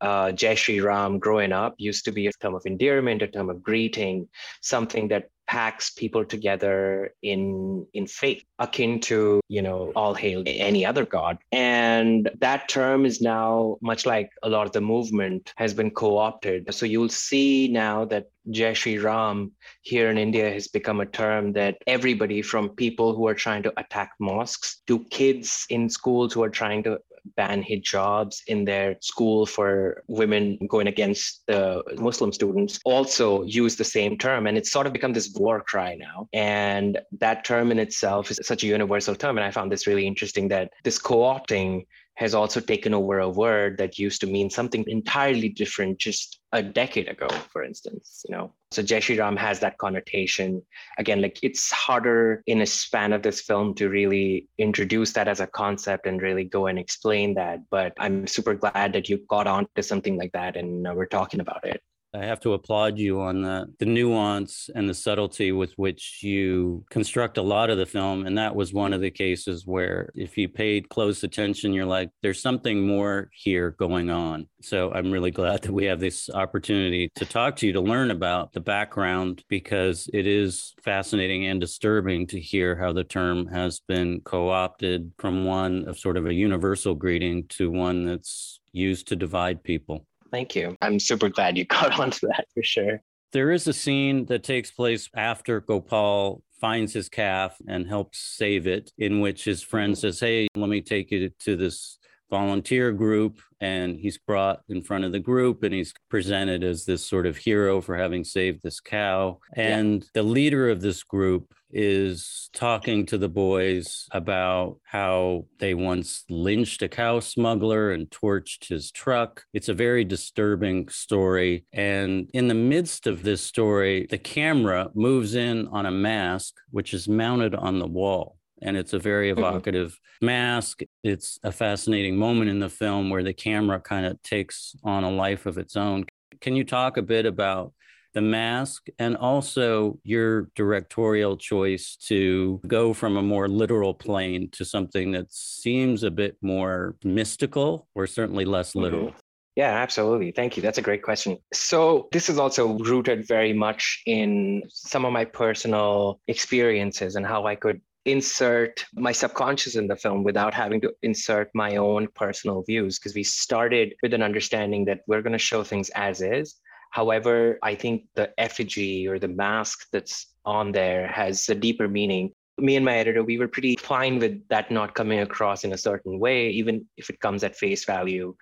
uh, 0.00 0.32
Jai 0.32 0.54
Shri 0.54 0.80
Ram 0.80 1.18
growing 1.18 1.52
up 1.52 1.74
used 1.78 2.04
to 2.04 2.12
be 2.12 2.26
a 2.26 2.32
term 2.32 2.54
of 2.54 2.62
endearment, 2.66 3.22
a 3.22 3.28
term 3.28 3.50
of 3.50 3.62
greeting, 3.62 4.28
something 4.60 5.08
that 5.08 5.28
packs 5.48 5.88
people 5.88 6.26
together 6.26 7.14
in 7.22 7.86
in 7.94 8.06
faith 8.06 8.44
akin 8.58 9.00
to 9.00 9.40
you 9.48 9.62
know 9.62 9.90
all 9.96 10.12
hail 10.12 10.42
any 10.46 10.84
other 10.84 11.06
god. 11.06 11.38
And 11.50 12.30
that 12.40 12.68
term 12.68 13.06
is 13.06 13.20
now 13.22 13.78
much 13.80 14.04
like 14.04 14.30
a 14.42 14.48
lot 14.48 14.66
of 14.66 14.72
the 14.72 14.82
movement 14.82 15.52
has 15.56 15.72
been 15.72 15.90
co-opted. 15.90 16.72
So 16.74 16.84
you'll 16.84 17.08
see 17.08 17.68
now 17.68 18.04
that 18.06 18.26
Jai 18.50 18.74
Shri 18.74 18.98
Ram 18.98 19.52
here 19.82 20.10
in 20.10 20.18
India 20.18 20.52
has 20.52 20.68
become 20.68 21.00
a 21.00 21.06
term 21.06 21.54
that 21.54 21.78
everybody 21.86 22.42
from 22.42 22.68
people 22.70 23.14
who 23.14 23.26
are 23.26 23.34
trying 23.34 23.62
to 23.62 23.72
attack 23.78 24.12
mosques 24.20 24.82
to 24.86 25.04
kids 25.06 25.66
in 25.70 25.88
schools 25.88 26.34
who 26.34 26.42
are 26.42 26.50
trying 26.50 26.82
to 26.82 26.98
ban 27.36 27.62
hijabs 27.62 28.42
in 28.46 28.64
their 28.64 28.96
school 29.00 29.46
for 29.46 30.02
women 30.08 30.58
going 30.68 30.86
against 30.86 31.42
the 31.46 31.82
Muslim 31.96 32.32
students 32.32 32.78
also 32.84 33.42
use 33.42 33.76
the 33.76 33.84
same 33.84 34.16
term. 34.18 34.46
And 34.46 34.56
it's 34.56 34.70
sort 34.70 34.86
of 34.86 34.92
become 34.92 35.12
this 35.12 35.32
war 35.34 35.60
cry 35.60 35.94
now. 35.94 36.28
And 36.32 36.98
that 37.18 37.44
term 37.44 37.70
in 37.70 37.78
itself 37.78 38.30
is 38.30 38.38
such 38.42 38.62
a 38.62 38.66
universal 38.66 39.14
term. 39.14 39.38
And 39.38 39.44
I 39.44 39.50
found 39.50 39.70
this 39.72 39.86
really 39.86 40.06
interesting 40.06 40.48
that 40.48 40.72
this 40.84 40.98
co 40.98 41.18
opting 41.18 41.86
has 42.18 42.34
also 42.34 42.58
taken 42.60 42.92
over 42.92 43.20
a 43.20 43.28
word 43.28 43.78
that 43.78 43.96
used 43.96 44.20
to 44.20 44.26
mean 44.26 44.50
something 44.50 44.84
entirely 44.88 45.48
different 45.48 45.98
just 45.98 46.40
a 46.52 46.60
decade 46.60 47.06
ago, 47.06 47.28
for 47.52 47.62
instance, 47.62 48.24
you 48.28 48.34
know. 48.34 48.52
So 48.72 48.82
Jai 48.82 49.00
Ram 49.16 49.36
has 49.36 49.60
that 49.60 49.78
connotation. 49.78 50.60
Again, 50.98 51.22
like 51.22 51.38
it's 51.44 51.70
harder 51.70 52.42
in 52.48 52.60
a 52.60 52.66
span 52.66 53.12
of 53.12 53.22
this 53.22 53.40
film 53.42 53.72
to 53.76 53.88
really 53.88 54.48
introduce 54.58 55.12
that 55.12 55.28
as 55.28 55.38
a 55.38 55.46
concept 55.46 56.06
and 56.08 56.20
really 56.20 56.42
go 56.42 56.66
and 56.66 56.76
explain 56.76 57.34
that. 57.34 57.60
But 57.70 57.92
I'm 58.00 58.26
super 58.26 58.54
glad 58.54 58.94
that 58.94 59.08
you 59.08 59.18
got 59.28 59.46
on 59.46 59.68
to 59.76 59.82
something 59.84 60.18
like 60.18 60.32
that 60.32 60.56
and 60.56 60.88
uh, 60.88 60.94
we're 60.96 61.06
talking 61.06 61.38
about 61.38 61.64
it. 61.68 61.80
I 62.14 62.24
have 62.24 62.40
to 62.40 62.54
applaud 62.54 62.98
you 62.98 63.20
on 63.20 63.42
the, 63.42 63.66
the 63.78 63.86
nuance 63.86 64.70
and 64.74 64.88
the 64.88 64.94
subtlety 64.94 65.52
with 65.52 65.72
which 65.76 66.20
you 66.22 66.84
construct 66.90 67.36
a 67.36 67.42
lot 67.42 67.68
of 67.68 67.76
the 67.76 67.86
film. 67.86 68.26
And 68.26 68.38
that 68.38 68.54
was 68.54 68.72
one 68.72 68.92
of 68.92 69.00
the 69.00 69.10
cases 69.10 69.66
where, 69.66 70.10
if 70.14 70.38
you 70.38 70.48
paid 70.48 70.88
close 70.88 71.22
attention, 71.22 71.74
you're 71.74 71.84
like, 71.84 72.10
there's 72.22 72.40
something 72.40 72.86
more 72.86 73.28
here 73.32 73.72
going 73.78 74.10
on. 74.10 74.48
So 74.62 74.90
I'm 74.92 75.10
really 75.10 75.30
glad 75.30 75.62
that 75.62 75.72
we 75.72 75.84
have 75.84 76.00
this 76.00 76.30
opportunity 76.30 77.10
to 77.16 77.26
talk 77.26 77.56
to 77.56 77.66
you 77.66 77.74
to 77.74 77.80
learn 77.80 78.10
about 78.10 78.52
the 78.52 78.60
background 78.60 79.44
because 79.48 80.08
it 80.14 80.26
is 80.26 80.74
fascinating 80.82 81.46
and 81.46 81.60
disturbing 81.60 82.26
to 82.28 82.40
hear 82.40 82.74
how 82.74 82.92
the 82.92 83.04
term 83.04 83.46
has 83.48 83.80
been 83.86 84.20
co 84.24 84.48
opted 84.48 85.12
from 85.18 85.44
one 85.44 85.86
of 85.86 85.98
sort 85.98 86.16
of 86.16 86.26
a 86.26 86.34
universal 86.34 86.94
greeting 86.94 87.44
to 87.48 87.70
one 87.70 88.06
that's 88.06 88.60
used 88.72 89.08
to 89.08 89.16
divide 89.16 89.62
people. 89.62 90.06
Thank 90.30 90.54
you. 90.54 90.76
I'm 90.82 90.98
super 90.98 91.28
glad 91.28 91.56
you 91.56 91.66
caught 91.66 91.98
on 91.98 92.10
to 92.10 92.26
that 92.28 92.46
for 92.54 92.62
sure. 92.62 93.00
There 93.32 93.50
is 93.50 93.66
a 93.66 93.72
scene 93.72 94.24
that 94.26 94.42
takes 94.42 94.70
place 94.70 95.08
after 95.14 95.60
Gopal 95.60 96.42
finds 96.60 96.92
his 96.92 97.08
calf 97.08 97.56
and 97.68 97.86
helps 97.86 98.18
save 98.18 98.66
it, 98.66 98.90
in 98.98 99.20
which 99.20 99.44
his 99.44 99.62
friend 99.62 99.96
says, 99.96 100.18
Hey, 100.18 100.48
let 100.56 100.68
me 100.68 100.80
take 100.80 101.10
you 101.10 101.30
to 101.40 101.56
this 101.56 101.98
volunteer 102.30 102.92
group 102.92 103.40
and 103.60 103.98
he's 103.98 104.18
brought 104.18 104.60
in 104.68 104.82
front 104.82 105.04
of 105.04 105.12
the 105.12 105.18
group 105.18 105.62
and 105.62 105.74
he's 105.74 105.94
presented 106.10 106.62
as 106.62 106.84
this 106.84 107.06
sort 107.06 107.26
of 107.26 107.36
hero 107.36 107.80
for 107.80 107.96
having 107.96 108.22
saved 108.22 108.60
this 108.62 108.80
cow 108.80 109.38
and 109.54 110.02
yeah. 110.02 110.08
the 110.14 110.22
leader 110.22 110.68
of 110.68 110.80
this 110.80 111.02
group 111.02 111.54
is 111.70 112.48
talking 112.52 113.06
to 113.06 113.18
the 113.18 113.28
boys 113.28 114.06
about 114.12 114.78
how 114.84 115.46
they 115.58 115.74
once 115.74 116.24
lynched 116.28 116.82
a 116.82 116.88
cow 116.88 117.20
smuggler 117.20 117.90
and 117.90 118.10
torched 118.10 118.68
his 118.68 118.90
truck. 118.90 119.44
It's 119.52 119.68
a 119.68 119.74
very 119.74 120.04
disturbing 120.04 120.88
story. 120.88 121.66
And 121.72 122.30
in 122.32 122.48
the 122.48 122.54
midst 122.54 123.06
of 123.06 123.22
this 123.22 123.42
story, 123.42 124.06
the 124.08 124.18
camera 124.18 124.90
moves 124.94 125.34
in 125.34 125.68
on 125.68 125.86
a 125.86 125.90
mask, 125.90 126.54
which 126.70 126.94
is 126.94 127.08
mounted 127.08 127.54
on 127.54 127.78
the 127.78 127.86
wall 127.86 128.38
and 128.60 128.76
it's 128.76 128.92
a 128.92 128.98
very 128.98 129.30
mm-hmm. 129.30 129.38
evocative 129.38 129.92
mm-hmm. 129.92 130.26
mask. 130.26 130.80
It's 131.02 131.38
a 131.42 131.52
fascinating 131.52 132.16
moment 132.16 132.50
in 132.50 132.58
the 132.58 132.68
film 132.68 133.10
where 133.10 133.22
the 133.22 133.32
camera 133.32 133.80
kind 133.80 134.06
of 134.06 134.20
takes 134.22 134.74
on 134.84 135.04
a 135.04 135.10
life 135.10 135.46
of 135.46 135.58
its 135.58 135.76
own. 135.76 136.06
Can 136.40 136.56
you 136.56 136.64
talk 136.64 136.96
a 136.96 137.02
bit 137.02 137.26
about 137.26 137.72
the 138.18 138.22
mask 138.22 138.88
and 138.98 139.16
also 139.16 139.96
your 140.02 140.50
directorial 140.56 141.36
choice 141.36 141.94
to 141.94 142.60
go 142.66 142.92
from 142.92 143.16
a 143.16 143.22
more 143.22 143.46
literal 143.46 143.94
plane 143.94 144.50
to 144.50 144.64
something 144.64 145.12
that 145.12 145.32
seems 145.32 146.02
a 146.02 146.10
bit 146.10 146.36
more 146.42 146.96
mystical 147.04 147.86
or 147.94 148.08
certainly 148.08 148.44
less 148.44 148.70
mm-hmm. 148.70 148.80
literal? 148.80 149.06
Mm-hmm. 149.08 149.18
Yeah, 149.54 149.70
absolutely. 149.70 150.32
Thank 150.32 150.56
you. 150.56 150.62
That's 150.62 150.78
a 150.78 150.82
great 150.82 151.02
question. 151.02 151.38
So, 151.52 152.08
this 152.12 152.28
is 152.28 152.38
also 152.38 152.78
rooted 152.78 153.26
very 153.26 153.52
much 153.52 154.02
in 154.06 154.62
some 154.68 155.04
of 155.04 155.12
my 155.12 155.24
personal 155.24 156.20
experiences 156.28 157.16
and 157.16 157.26
how 157.26 157.46
I 157.46 157.54
could 157.54 157.80
insert 158.04 158.84
my 158.94 159.12
subconscious 159.12 159.76
in 159.76 159.86
the 159.86 159.96
film 159.96 160.24
without 160.24 160.54
having 160.54 160.80
to 160.80 160.92
insert 161.02 161.50
my 161.54 161.76
own 161.76 162.08
personal 162.14 162.62
views 162.62 162.98
because 162.98 163.14
we 163.14 163.24
started 163.24 163.94
with 164.02 164.14
an 164.14 164.22
understanding 164.22 164.84
that 164.86 165.00
we're 165.06 165.22
going 165.22 165.38
to 165.40 165.46
show 165.50 165.62
things 165.62 165.88
as 165.90 166.20
is 166.20 166.56
however 166.90 167.58
i 167.62 167.74
think 167.74 168.04
the 168.14 168.28
effigy 168.38 169.06
or 169.06 169.18
the 169.18 169.28
mask 169.28 169.86
that's 169.92 170.26
on 170.44 170.72
there 170.72 171.06
has 171.06 171.48
a 171.48 171.54
deeper 171.54 171.88
meaning 171.88 172.32
me 172.58 172.76
and 172.76 172.84
my 172.84 172.96
editor 172.96 173.22
we 173.22 173.38
were 173.38 173.48
pretty 173.48 173.76
fine 173.76 174.18
with 174.18 174.46
that 174.48 174.70
not 174.70 174.94
coming 174.94 175.20
across 175.20 175.64
in 175.64 175.72
a 175.72 175.78
certain 175.78 176.18
way 176.18 176.48
even 176.50 176.84
if 176.96 177.10
it 177.10 177.20
comes 177.20 177.44
at 177.44 177.56
face 177.56 177.84
value 177.84 178.34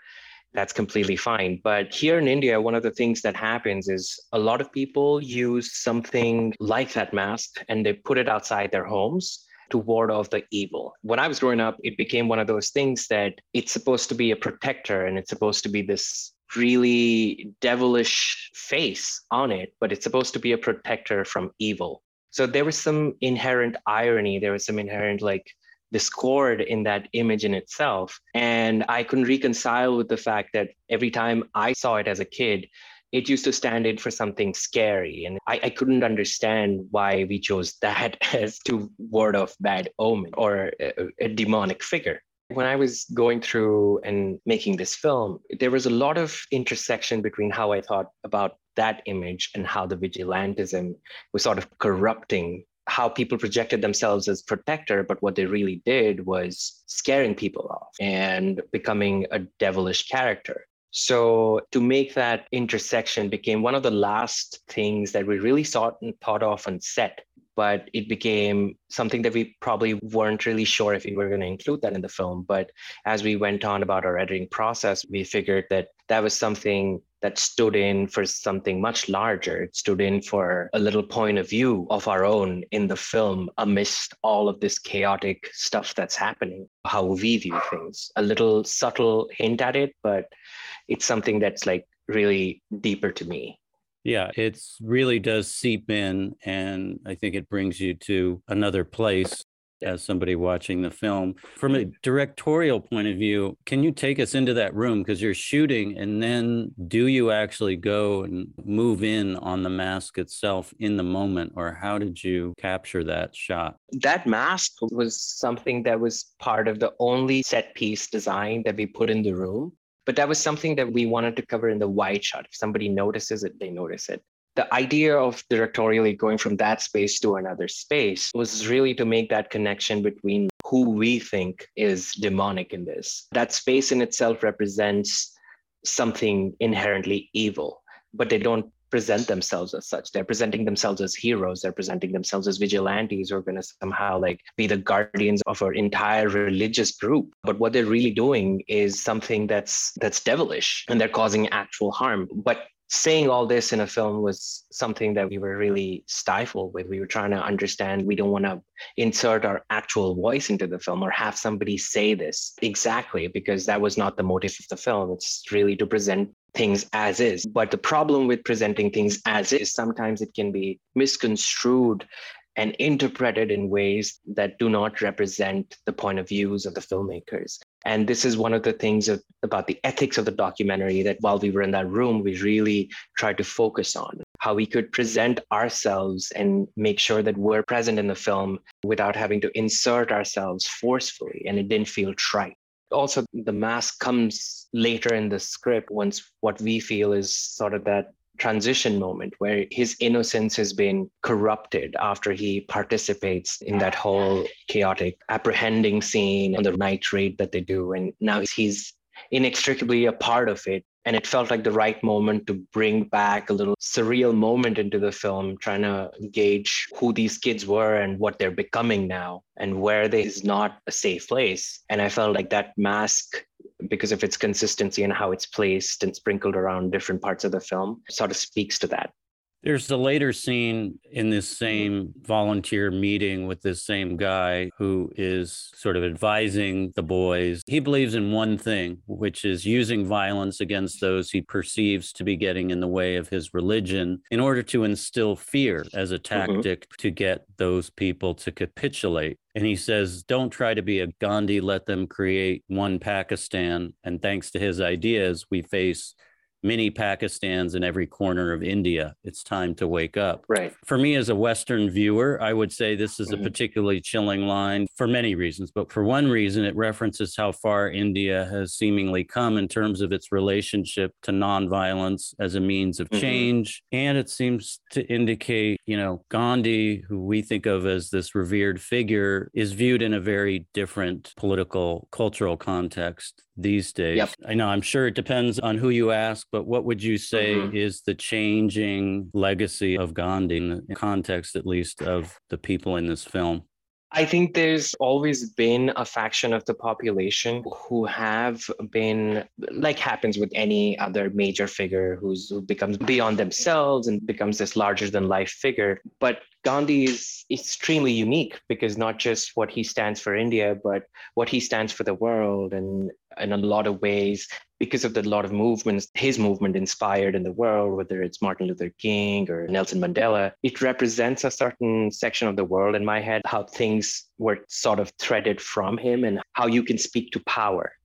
that's 0.56 0.72
completely 0.72 1.16
fine. 1.16 1.60
But 1.62 1.94
here 1.94 2.18
in 2.18 2.26
India, 2.26 2.58
one 2.58 2.74
of 2.74 2.82
the 2.82 2.90
things 2.90 3.20
that 3.22 3.36
happens 3.36 3.88
is 3.88 4.18
a 4.32 4.38
lot 4.38 4.62
of 4.62 4.72
people 4.72 5.22
use 5.22 5.76
something 5.76 6.54
like 6.58 6.94
that 6.94 7.12
mask 7.12 7.62
and 7.68 7.84
they 7.84 7.92
put 7.92 8.16
it 8.16 8.28
outside 8.28 8.72
their 8.72 8.86
homes 8.86 9.44
to 9.70 9.78
ward 9.78 10.10
off 10.10 10.30
the 10.30 10.44
evil. 10.50 10.94
When 11.02 11.18
I 11.18 11.28
was 11.28 11.40
growing 11.40 11.60
up, 11.60 11.76
it 11.82 11.98
became 11.98 12.26
one 12.26 12.38
of 12.38 12.46
those 12.46 12.70
things 12.70 13.06
that 13.08 13.34
it's 13.52 13.70
supposed 13.70 14.08
to 14.08 14.14
be 14.14 14.30
a 14.30 14.36
protector 14.36 15.06
and 15.06 15.18
it's 15.18 15.28
supposed 15.28 15.62
to 15.64 15.68
be 15.68 15.82
this 15.82 16.32
really 16.54 17.52
devilish 17.60 18.50
face 18.54 19.22
on 19.30 19.50
it, 19.50 19.74
but 19.80 19.92
it's 19.92 20.04
supposed 20.04 20.34
to 20.34 20.38
be 20.38 20.52
a 20.52 20.58
protector 20.58 21.24
from 21.24 21.50
evil. 21.58 22.02
So 22.30 22.46
there 22.46 22.64
was 22.64 22.78
some 22.78 23.14
inherent 23.20 23.76
irony, 23.86 24.38
there 24.38 24.52
was 24.52 24.66
some 24.66 24.78
inherent 24.78 25.22
like 25.22 25.46
discord 25.92 26.60
in 26.60 26.82
that 26.82 27.08
image 27.12 27.44
in 27.44 27.54
itself. 27.54 28.20
And 28.34 28.84
I 28.88 29.02
couldn't 29.02 29.28
reconcile 29.28 29.96
with 29.96 30.08
the 30.08 30.16
fact 30.16 30.50
that 30.52 30.70
every 30.90 31.10
time 31.10 31.44
I 31.54 31.72
saw 31.72 31.96
it 31.96 32.08
as 32.08 32.20
a 32.20 32.24
kid, 32.24 32.68
it 33.12 33.28
used 33.28 33.44
to 33.44 33.52
stand 33.52 33.86
in 33.86 33.96
for 33.96 34.10
something 34.10 34.52
scary. 34.52 35.24
And 35.24 35.38
I, 35.46 35.60
I 35.62 35.70
couldn't 35.70 36.02
understand 36.02 36.86
why 36.90 37.24
we 37.28 37.38
chose 37.38 37.74
that 37.80 38.18
as 38.34 38.58
to 38.60 38.90
word 38.98 39.36
of 39.36 39.54
bad 39.60 39.90
omen 39.98 40.32
or 40.36 40.72
a, 40.80 41.08
a 41.18 41.28
demonic 41.28 41.82
figure. 41.82 42.20
When 42.48 42.66
I 42.66 42.76
was 42.76 43.04
going 43.12 43.40
through 43.40 44.00
and 44.04 44.38
making 44.46 44.76
this 44.76 44.94
film, 44.94 45.40
there 45.58 45.70
was 45.70 45.86
a 45.86 45.90
lot 45.90 46.16
of 46.16 46.40
intersection 46.52 47.20
between 47.20 47.50
how 47.50 47.72
I 47.72 47.80
thought 47.80 48.10
about 48.24 48.58
that 48.76 49.02
image 49.06 49.50
and 49.54 49.66
how 49.66 49.86
the 49.86 49.96
vigilantism 49.96 50.94
was 51.32 51.42
sort 51.42 51.58
of 51.58 51.66
corrupting 51.78 52.64
how 52.88 53.08
people 53.08 53.36
projected 53.36 53.82
themselves 53.82 54.28
as 54.28 54.42
protector, 54.42 55.02
but 55.02 55.20
what 55.20 55.34
they 55.34 55.44
really 55.44 55.82
did 55.84 56.24
was 56.24 56.84
scaring 56.86 57.34
people 57.34 57.66
off 57.68 57.88
and 58.00 58.62
becoming 58.72 59.26
a 59.32 59.40
devilish 59.58 60.08
character. 60.08 60.66
So 60.92 61.60
to 61.72 61.80
make 61.80 62.14
that 62.14 62.46
intersection 62.52 63.28
became 63.28 63.62
one 63.62 63.74
of 63.74 63.82
the 63.82 63.90
last 63.90 64.60
things 64.68 65.12
that 65.12 65.26
we 65.26 65.38
really 65.38 65.64
sought 65.64 65.96
and 66.00 66.18
thought 66.20 66.42
of 66.42 66.66
on 66.66 66.80
set. 66.80 67.20
But 67.56 67.88
it 67.94 68.08
became 68.08 68.76
something 68.90 69.22
that 69.22 69.32
we 69.32 69.56
probably 69.60 69.94
weren't 69.94 70.46
really 70.46 70.64
sure 70.64 70.92
if 70.94 71.04
we 71.04 71.16
were 71.16 71.28
going 71.28 71.40
to 71.40 71.46
include 71.46 71.82
that 71.82 71.94
in 71.94 72.02
the 72.02 72.08
film. 72.08 72.44
But 72.46 72.70
as 73.06 73.22
we 73.22 73.36
went 73.36 73.64
on 73.64 73.82
about 73.82 74.04
our 74.04 74.18
editing 74.18 74.48
process, 74.50 75.04
we 75.10 75.24
figured 75.24 75.64
that 75.70 75.88
that 76.08 76.22
was 76.22 76.36
something 76.36 77.00
that 77.22 77.38
stood 77.38 77.74
in 77.74 78.06
for 78.06 78.24
something 78.26 78.80
much 78.80 79.08
larger. 79.08 79.62
It 79.62 79.74
stood 79.74 80.00
in 80.00 80.20
for 80.22 80.68
a 80.74 80.78
little 80.78 81.02
point 81.02 81.38
of 81.38 81.48
view 81.48 81.86
of 81.90 82.06
our 82.08 82.24
own 82.24 82.62
in 82.70 82.86
the 82.86 82.96
film 82.96 83.48
amidst 83.58 84.14
all 84.22 84.48
of 84.48 84.60
this 84.60 84.78
chaotic 84.78 85.48
stuff 85.52 85.94
that's 85.94 86.14
happening, 86.14 86.68
how 86.86 87.04
we 87.04 87.38
view 87.38 87.58
things. 87.70 88.10
A 88.16 88.22
little 88.22 88.64
subtle 88.64 89.28
hint 89.32 89.60
at 89.60 89.76
it, 89.76 89.94
but 90.02 90.26
it's 90.88 91.04
something 91.04 91.38
that's 91.40 91.66
like 91.66 91.86
really 92.06 92.62
deeper 92.80 93.10
to 93.10 93.24
me. 93.24 93.58
Yeah, 94.06 94.30
it 94.36 94.60
really 94.80 95.18
does 95.18 95.52
seep 95.52 95.90
in, 95.90 96.36
and 96.44 97.00
I 97.04 97.16
think 97.16 97.34
it 97.34 97.48
brings 97.48 97.80
you 97.80 97.94
to 97.94 98.40
another 98.46 98.84
place 98.84 99.44
as 99.82 100.02
somebody 100.02 100.36
watching 100.36 100.80
the 100.80 100.92
film. 100.92 101.34
From 101.56 101.74
a 101.74 101.86
directorial 102.02 102.80
point 102.80 103.08
of 103.08 103.16
view, 103.16 103.58
can 103.66 103.82
you 103.82 103.90
take 103.90 104.20
us 104.20 104.36
into 104.36 104.54
that 104.54 104.74
room 104.74 105.02
because 105.02 105.20
you're 105.20 105.34
shooting 105.34 105.98
and 105.98 106.22
then 106.22 106.72
do 106.86 107.08
you 107.08 107.30
actually 107.30 107.76
go 107.76 108.22
and 108.22 108.46
move 108.64 109.02
in 109.02 109.36
on 109.36 109.62
the 109.62 109.68
mask 109.68 110.18
itself 110.18 110.72
in 110.78 110.96
the 110.96 111.02
moment 111.02 111.52
or 111.56 111.74
how 111.74 111.98
did 111.98 112.22
you 112.22 112.54
capture 112.58 113.04
that 113.04 113.34
shot? 113.34 113.76
That 114.02 114.26
mask 114.26 114.72
was 114.80 115.20
something 115.20 115.82
that 115.82 116.00
was 116.00 116.26
part 116.38 116.68
of 116.68 116.78
the 116.78 116.92
only 116.98 117.42
set 117.42 117.74
piece 117.74 118.06
design 118.06 118.62
that 118.64 118.76
we 118.76 118.86
put 118.86 119.10
in 119.10 119.22
the 119.22 119.32
room. 119.32 119.72
But 120.06 120.16
that 120.16 120.28
was 120.28 120.38
something 120.38 120.76
that 120.76 120.92
we 120.92 121.04
wanted 121.04 121.36
to 121.36 121.44
cover 121.44 121.68
in 121.68 121.78
the 121.78 121.88
wide 121.88 122.24
shot. 122.24 122.46
If 122.46 122.54
somebody 122.54 122.88
notices 122.88 123.44
it, 123.44 123.58
they 123.58 123.70
notice 123.70 124.08
it 124.08 124.22
the 124.56 124.72
idea 124.74 125.16
of 125.16 125.44
directorially 125.48 126.16
going 126.16 126.38
from 126.38 126.56
that 126.56 126.80
space 126.80 127.20
to 127.20 127.36
another 127.36 127.68
space 127.68 128.30
was 128.34 128.66
really 128.66 128.94
to 128.94 129.04
make 129.04 129.28
that 129.28 129.50
connection 129.50 130.02
between 130.02 130.48
who 130.64 130.90
we 130.90 131.18
think 131.18 131.68
is 131.76 132.12
demonic 132.14 132.72
in 132.72 132.84
this. 132.84 133.28
That 133.32 133.52
space 133.52 133.92
in 133.92 134.00
itself 134.00 134.42
represents 134.42 135.32
something 135.84 136.54
inherently 136.58 137.28
evil, 137.34 137.82
but 138.14 138.30
they 138.30 138.38
don't 138.38 138.72
present 138.90 139.26
themselves 139.26 139.74
as 139.74 139.86
such. 139.86 140.12
They're 140.12 140.24
presenting 140.24 140.64
themselves 140.64 141.00
as 141.00 141.14
heroes. 141.14 141.60
They're 141.60 141.72
presenting 141.72 142.12
themselves 142.12 142.48
as 142.48 142.58
vigilantes 142.58 143.30
who 143.30 143.36
are 143.36 143.42
going 143.42 143.56
to 143.56 143.68
somehow 143.80 144.18
like 144.18 144.40
be 144.56 144.66
the 144.66 144.76
guardians 144.76 145.42
of 145.46 145.62
our 145.62 145.72
entire 145.72 146.28
religious 146.28 146.92
group. 146.96 147.32
But 147.42 147.58
what 147.58 147.72
they're 147.72 147.86
really 147.86 148.12
doing 148.12 148.62
is 148.68 149.00
something 149.00 149.46
that's 149.46 149.92
that's 150.00 150.22
devilish 150.22 150.84
and 150.88 151.00
they're 151.00 151.08
causing 151.08 151.48
actual 151.48 151.90
harm. 151.90 152.28
But 152.32 152.66
saying 152.88 153.28
all 153.28 153.46
this 153.46 153.72
in 153.72 153.80
a 153.80 153.86
film 153.86 154.22
was 154.22 154.64
something 154.70 155.14
that 155.14 155.28
we 155.28 155.38
were 155.38 155.56
really 155.56 156.04
stifled 156.06 156.72
with. 156.72 156.88
We 156.88 157.00
were 157.00 157.06
trying 157.06 157.32
to 157.32 157.42
understand. 157.42 158.06
We 158.06 158.14
don't 158.14 158.30
want 158.30 158.44
to 158.44 158.62
insert 158.96 159.44
our 159.44 159.64
actual 159.70 160.14
voice 160.14 160.50
into 160.50 160.66
the 160.66 160.78
film 160.78 161.02
or 161.02 161.10
have 161.10 161.36
somebody 161.36 161.78
say 161.78 162.14
this 162.14 162.54
exactly 162.62 163.26
because 163.26 163.66
that 163.66 163.80
was 163.80 163.96
not 163.96 164.16
the 164.16 164.22
motive 164.22 164.56
of 164.60 164.68
the 164.68 164.76
film. 164.76 165.10
It's 165.12 165.42
really 165.50 165.74
to 165.76 165.86
present 165.86 166.30
things 166.54 166.86
as 166.92 167.20
is. 167.20 167.44
But 167.44 167.70
the 167.70 167.78
problem 167.78 168.28
with 168.28 168.44
presenting 168.44 168.90
things 168.90 169.20
as 169.26 169.52
is, 169.52 169.72
sometimes 169.72 170.22
it 170.22 170.32
can 170.34 170.52
be 170.52 170.80
misconstrued 170.94 172.06
and 172.56 172.74
interpreted 172.78 173.50
in 173.50 173.68
ways 173.68 174.18
that 174.34 174.58
do 174.58 174.70
not 174.70 175.02
represent 175.02 175.76
the 175.84 175.92
point 175.92 176.18
of 176.18 176.28
views 176.28 176.64
of 176.64 176.74
the 176.74 176.80
filmmakers. 176.80 177.58
And 177.86 178.08
this 178.08 178.24
is 178.24 178.36
one 178.36 178.52
of 178.52 178.64
the 178.64 178.72
things 178.72 179.08
of, 179.08 179.22
about 179.44 179.68
the 179.68 179.78
ethics 179.84 180.18
of 180.18 180.24
the 180.24 180.32
documentary 180.32 181.02
that 181.02 181.18
while 181.20 181.38
we 181.38 181.52
were 181.52 181.62
in 181.62 181.70
that 181.70 181.88
room, 181.88 182.20
we 182.20 182.36
really 182.42 182.90
tried 183.16 183.38
to 183.38 183.44
focus 183.44 183.94
on 183.94 184.24
how 184.40 184.54
we 184.54 184.66
could 184.66 184.90
present 184.90 185.38
ourselves 185.52 186.32
and 186.32 186.66
make 186.76 186.98
sure 186.98 187.22
that 187.22 187.38
we're 187.38 187.62
present 187.62 188.00
in 188.00 188.08
the 188.08 188.14
film 188.16 188.58
without 188.82 189.14
having 189.14 189.40
to 189.40 189.56
insert 189.56 190.10
ourselves 190.10 190.66
forcefully. 190.66 191.44
And 191.46 191.60
it 191.60 191.68
didn't 191.68 191.88
feel 191.88 192.12
trite. 192.14 192.56
Also, 192.90 193.24
the 193.32 193.52
mask 193.52 194.00
comes 194.00 194.66
later 194.72 195.14
in 195.14 195.28
the 195.28 195.38
script 195.38 195.88
once 195.88 196.28
what 196.40 196.60
we 196.60 196.80
feel 196.80 197.12
is 197.12 197.36
sort 197.36 197.72
of 197.72 197.84
that 197.84 198.08
transition 198.38 198.98
moment 198.98 199.34
where 199.38 199.66
his 199.70 199.96
innocence 200.00 200.56
has 200.56 200.72
been 200.72 201.10
corrupted 201.22 201.96
after 202.00 202.32
he 202.32 202.62
participates 202.62 203.60
in 203.62 203.78
that 203.78 203.94
whole 203.94 204.46
chaotic 204.68 205.18
apprehending 205.28 206.02
scene 206.02 206.56
on 206.56 206.62
the 206.62 206.76
night 206.76 207.12
raid 207.12 207.38
that 207.38 207.52
they 207.52 207.60
do. 207.60 207.92
And 207.92 208.12
now 208.20 208.42
he's 208.54 208.94
inextricably 209.30 210.06
a 210.06 210.12
part 210.12 210.48
of 210.48 210.66
it 210.66 210.84
and 211.06 211.14
it 211.14 211.26
felt 211.26 211.50
like 211.50 211.62
the 211.62 211.70
right 211.70 212.02
moment 212.02 212.48
to 212.48 212.54
bring 212.72 213.04
back 213.04 213.48
a 213.48 213.52
little 213.52 213.76
surreal 213.80 214.34
moment 214.34 214.76
into 214.76 214.98
the 214.98 215.12
film 215.12 215.56
trying 215.58 215.82
to 215.82 216.10
gauge 216.32 216.88
who 216.96 217.12
these 217.12 217.38
kids 217.38 217.64
were 217.64 217.96
and 217.96 218.18
what 218.18 218.38
they're 218.38 218.50
becoming 218.50 219.06
now 219.06 219.42
and 219.56 219.80
where 219.80 220.08
there 220.08 220.20
is 220.20 220.44
not 220.44 220.78
a 220.86 220.92
safe 220.92 221.28
place 221.28 221.80
and 221.88 222.02
i 222.02 222.08
felt 222.08 222.34
like 222.34 222.50
that 222.50 222.72
mask 222.76 223.44
because 223.88 224.12
of 224.12 224.24
its 224.24 224.36
consistency 224.36 225.02
and 225.02 225.12
how 225.12 225.32
it's 225.32 225.46
placed 225.46 226.02
and 226.02 226.14
sprinkled 226.14 226.56
around 226.56 226.92
different 226.92 227.22
parts 227.22 227.44
of 227.44 227.52
the 227.52 227.60
film 227.60 228.02
sort 228.08 228.30
of 228.30 228.36
speaks 228.36 228.78
to 228.78 228.86
that 228.86 229.10
there's 229.66 229.90
a 229.90 229.96
later 229.96 230.32
scene 230.32 230.96
in 231.10 231.28
this 231.28 231.48
same 231.48 232.14
volunteer 232.22 232.88
meeting 232.92 233.48
with 233.48 233.62
this 233.62 233.84
same 233.84 234.16
guy 234.16 234.70
who 234.78 235.10
is 235.16 235.72
sort 235.74 235.96
of 235.96 236.04
advising 236.04 236.92
the 236.94 237.02
boys. 237.02 237.62
He 237.66 237.80
believes 237.80 238.14
in 238.14 238.30
one 238.30 238.58
thing, 238.58 238.98
which 239.08 239.44
is 239.44 239.66
using 239.66 240.06
violence 240.06 240.60
against 240.60 241.00
those 241.00 241.32
he 241.32 241.40
perceives 241.40 242.12
to 242.12 242.22
be 242.22 242.36
getting 242.36 242.70
in 242.70 242.78
the 242.78 242.86
way 242.86 243.16
of 243.16 243.28
his 243.28 243.52
religion 243.54 244.22
in 244.30 244.38
order 244.38 244.62
to 244.62 244.84
instill 244.84 245.34
fear 245.34 245.84
as 245.92 246.12
a 246.12 246.14
mm-hmm. 246.14 246.52
tactic 246.52 246.82
mm-hmm. 246.82 247.02
to 247.02 247.10
get 247.10 247.44
those 247.56 247.90
people 247.90 248.34
to 248.36 248.52
capitulate. 248.52 249.38
And 249.56 249.64
he 249.64 249.74
says, 249.74 250.22
Don't 250.22 250.50
try 250.50 250.74
to 250.74 250.82
be 250.82 251.00
a 251.00 251.06
Gandhi, 251.18 251.62
let 251.62 251.86
them 251.86 252.06
create 252.06 252.62
one 252.68 252.98
Pakistan. 252.98 253.94
And 254.04 254.20
thanks 254.20 254.50
to 254.50 254.58
his 254.58 254.82
ideas, 254.82 255.46
we 255.50 255.62
face 255.62 256.14
many 256.66 256.90
Pakistans 256.90 257.74
in 257.74 257.84
every 257.84 258.06
corner 258.06 258.52
of 258.52 258.62
India. 258.62 259.14
It's 259.24 259.42
time 259.42 259.74
to 259.76 259.86
wake 259.86 260.16
up. 260.16 260.44
Right. 260.48 260.74
For 260.84 260.98
me, 260.98 261.14
as 261.14 261.28
a 261.28 261.34
Western 261.34 261.88
viewer, 261.88 262.40
I 262.42 262.52
would 262.52 262.72
say 262.72 262.96
this 262.96 263.20
is 263.20 263.28
mm-hmm. 263.28 263.40
a 263.40 263.44
particularly 263.44 264.00
chilling 264.00 264.46
line 264.46 264.86
for 264.96 265.06
many 265.06 265.34
reasons. 265.34 265.70
But 265.70 265.92
for 265.92 266.02
one 266.02 266.28
reason, 266.28 266.64
it 266.64 266.74
references 266.76 267.34
how 267.36 267.52
far 267.52 267.90
India 267.90 268.46
has 268.50 268.74
seemingly 268.74 269.24
come 269.24 269.56
in 269.56 269.68
terms 269.68 270.00
of 270.00 270.12
its 270.12 270.32
relationship 270.32 271.12
to 271.22 271.32
nonviolence 271.32 272.34
as 272.40 272.54
a 272.54 272.60
means 272.60 273.00
of 273.00 273.08
mm-hmm. 273.08 273.20
change. 273.20 273.82
And 273.92 274.18
it 274.18 274.28
seems 274.28 274.80
to 274.90 275.06
indicate, 275.06 275.80
you 275.86 275.96
know, 275.96 276.24
Gandhi, 276.30 277.04
who 277.08 277.24
we 277.24 277.42
think 277.42 277.66
of 277.66 277.86
as 277.86 278.10
this 278.10 278.34
revered 278.34 278.80
figure, 278.80 279.50
is 279.54 279.72
viewed 279.72 280.02
in 280.02 280.14
a 280.14 280.20
very 280.20 280.66
different 280.74 281.32
political, 281.36 282.08
cultural 282.10 282.56
context 282.56 283.42
these 283.56 283.92
days. 283.92 284.18
Yep. 284.18 284.30
I 284.46 284.54
know, 284.54 284.68
I'm 284.68 284.82
sure 284.82 285.06
it 285.06 285.14
depends 285.14 285.58
on 285.58 285.78
who 285.78 285.88
you 285.88 286.10
ask, 286.10 286.46
but 286.52 286.66
what 286.66 286.84
would 286.84 287.02
you 287.02 287.18
say 287.18 287.54
mm-hmm. 287.54 287.76
is 287.76 288.02
the 288.02 288.14
changing 288.14 289.30
legacy 289.32 289.96
of 289.96 290.14
Gandhi 290.14 290.58
in 290.58 290.82
the 290.86 290.94
context, 290.94 291.56
at 291.56 291.66
least, 291.66 292.02
of 292.02 292.38
the 292.50 292.58
people 292.58 292.96
in 292.96 293.06
this 293.06 293.24
film? 293.24 293.62
I 294.12 294.24
think 294.24 294.54
there's 294.54 294.94
always 294.94 295.50
been 295.50 295.92
a 295.96 296.04
faction 296.04 296.52
of 296.52 296.64
the 296.64 296.74
population 296.74 297.64
who 297.88 298.04
have 298.06 298.62
been, 298.90 299.44
like 299.72 299.98
happens 299.98 300.38
with 300.38 300.50
any 300.54 300.98
other 300.98 301.28
major 301.30 301.66
figure 301.66 302.16
who's, 302.16 302.48
who 302.48 302.62
becomes 302.62 302.96
beyond 302.98 303.36
themselves 303.36 304.06
and 304.06 304.24
becomes 304.24 304.58
this 304.58 304.76
larger 304.76 305.10
than 305.10 305.28
life 305.28 305.50
figure. 305.50 306.00
But 306.20 306.40
Gandhi 306.64 307.04
is 307.04 307.44
extremely 307.50 308.12
unique 308.12 308.60
because 308.68 308.96
not 308.96 309.18
just 309.18 309.52
what 309.54 309.70
he 309.70 309.82
stands 309.82 310.20
for 310.20 310.36
India, 310.36 310.76
but 310.82 311.04
what 311.34 311.48
he 311.48 311.60
stands 311.60 311.92
for 311.92 312.04
the 312.04 312.14
world. 312.14 312.72
And 312.72 313.10
in 313.38 313.52
a 313.52 313.56
lot 313.56 313.86
of 313.86 314.00
ways, 314.00 314.48
because 314.78 315.04
of 315.04 315.14
the 315.14 315.22
lot 315.22 315.44
of 315.44 315.52
movements 315.52 316.08
his 316.14 316.38
movement 316.38 316.76
inspired 316.76 317.34
in 317.34 317.42
the 317.42 317.52
world, 317.52 317.96
whether 317.96 318.22
it's 318.22 318.42
Martin 318.42 318.66
Luther 318.66 318.90
King 318.98 319.50
or 319.50 319.66
Nelson 319.68 320.00
Mandela, 320.00 320.52
it 320.62 320.80
represents 320.82 321.44
a 321.44 321.50
certain 321.50 322.10
section 322.10 322.48
of 322.48 322.56
the 322.56 322.64
world 322.64 322.94
in 322.94 323.04
my 323.04 323.20
head, 323.20 323.42
how 323.44 323.64
things 323.64 324.24
were 324.38 324.58
sort 324.68 325.00
of 325.00 325.10
threaded 325.18 325.60
from 325.60 325.96
him 325.96 326.24
and 326.24 326.40
how 326.52 326.66
you 326.66 326.82
can 326.82 326.98
speak 326.98 327.30
to 327.32 327.40
power 327.40 327.95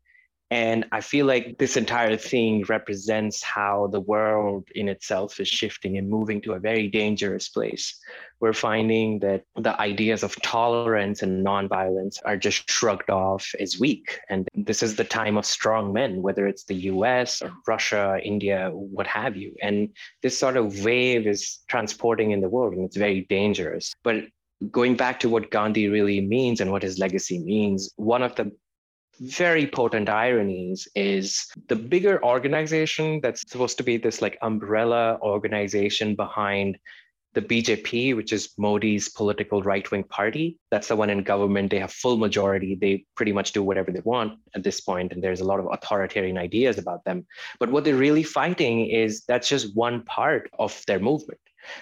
and 0.52 0.84
I 0.92 1.00
feel 1.00 1.26
like 1.26 1.58
this 1.60 1.78
entire 1.78 2.18
thing 2.18 2.66
represents 2.68 3.42
how 3.42 3.88
the 3.88 4.02
world 4.02 4.68
in 4.76 4.90
itself 4.90 5.40
is 5.40 5.48
shifting 5.48 5.98
and 5.98 6.10
moving 6.10 6.42
to 6.42 6.54
a 6.54 6.60
very 6.60 6.90
dangerous 6.90 7.48
place. 7.48 7.98
We're 8.42 8.52
finding 8.52 9.20
that 9.20 9.46
the 9.56 9.80
ideas 9.80 10.24
of 10.24 10.36
tolerance 10.42 11.22
and 11.22 11.46
nonviolence 11.46 12.18
are 12.26 12.36
just 12.36 12.70
shrugged 12.70 13.10
off 13.10 13.50
as 13.62 13.80
weak. 13.80 14.20
And 14.30 14.46
this 14.54 14.84
is 14.84 14.98
the 14.98 15.06
time 15.06 15.38
of 15.38 15.46
strong 15.46 15.94
men, 15.94 16.22
whether 16.22 16.46
it's 16.46 16.66
the 16.66 16.76
US 16.92 17.42
or 17.42 17.54
Russia, 17.66 18.20
India, 18.22 18.72
what 18.74 19.08
have 19.08 19.38
you. 19.38 19.56
And 19.62 19.96
this 20.22 20.38
sort 20.38 20.58
of 20.58 20.84
wave 20.84 21.28
is 21.28 21.60
transporting 21.70 22.32
in 22.32 22.42
the 22.42 22.50
world 22.50 22.74
and 22.74 22.84
it's 22.84 22.98
very 22.98 23.22
dangerous. 23.22 23.94
But 24.04 24.26
going 24.70 24.98
back 24.98 25.22
to 25.22 25.30
what 25.30 25.50
Gandhi 25.50 25.88
really 25.88 26.20
means 26.20 26.60
and 26.60 26.72
what 26.72 26.84
his 26.84 27.00
legacy 27.00 27.40
means, 27.40 27.94
one 27.96 28.22
of 28.22 28.36
the 28.36 28.52
very 29.22 29.68
potent 29.68 30.10
ironies 30.10 30.88
is 30.96 31.46
the 31.68 31.76
bigger 31.76 32.24
organization 32.26 33.20
that's 33.22 33.44
supposed 33.48 33.78
to 33.78 33.84
be 33.84 33.98
this 33.98 34.20
like 34.20 34.36
umbrella 34.42 35.20
organization 35.22 36.16
behind 36.16 36.80
the 37.34 37.42
BJP, 37.42 38.16
which 38.16 38.34
is 38.34 38.50
Modi's 38.58 39.10
political 39.10 39.62
right 39.62 39.90
wing 39.92 40.04
party. 40.04 40.58
That's 40.72 40.88
the 40.88 40.96
one 40.96 41.12
in 41.12 41.22
government. 41.22 41.70
They 41.70 41.80
have 41.80 41.94
full 41.94 42.18
majority. 42.18 42.76
They 42.76 43.06
pretty 43.16 43.32
much 43.32 43.54
do 43.54 43.62
whatever 43.64 43.92
they 43.92 44.02
want 44.04 44.40
at 44.56 44.64
this 44.64 44.82
point, 44.82 45.14
and 45.14 45.24
there's 45.24 45.40
a 45.40 45.46
lot 45.46 45.60
of 45.60 45.68
authoritarian 45.72 46.40
ideas 46.40 46.80
about 46.80 47.06
them. 47.06 47.28
But 47.60 47.72
what 47.72 47.84
they're 47.84 47.96
really 47.96 48.24
fighting 48.24 48.88
is 48.88 49.24
that's 49.28 49.48
just 49.48 49.76
one 49.76 50.04
part 50.04 50.50
of 50.58 50.84
their 50.88 51.00
movement. 51.00 51.40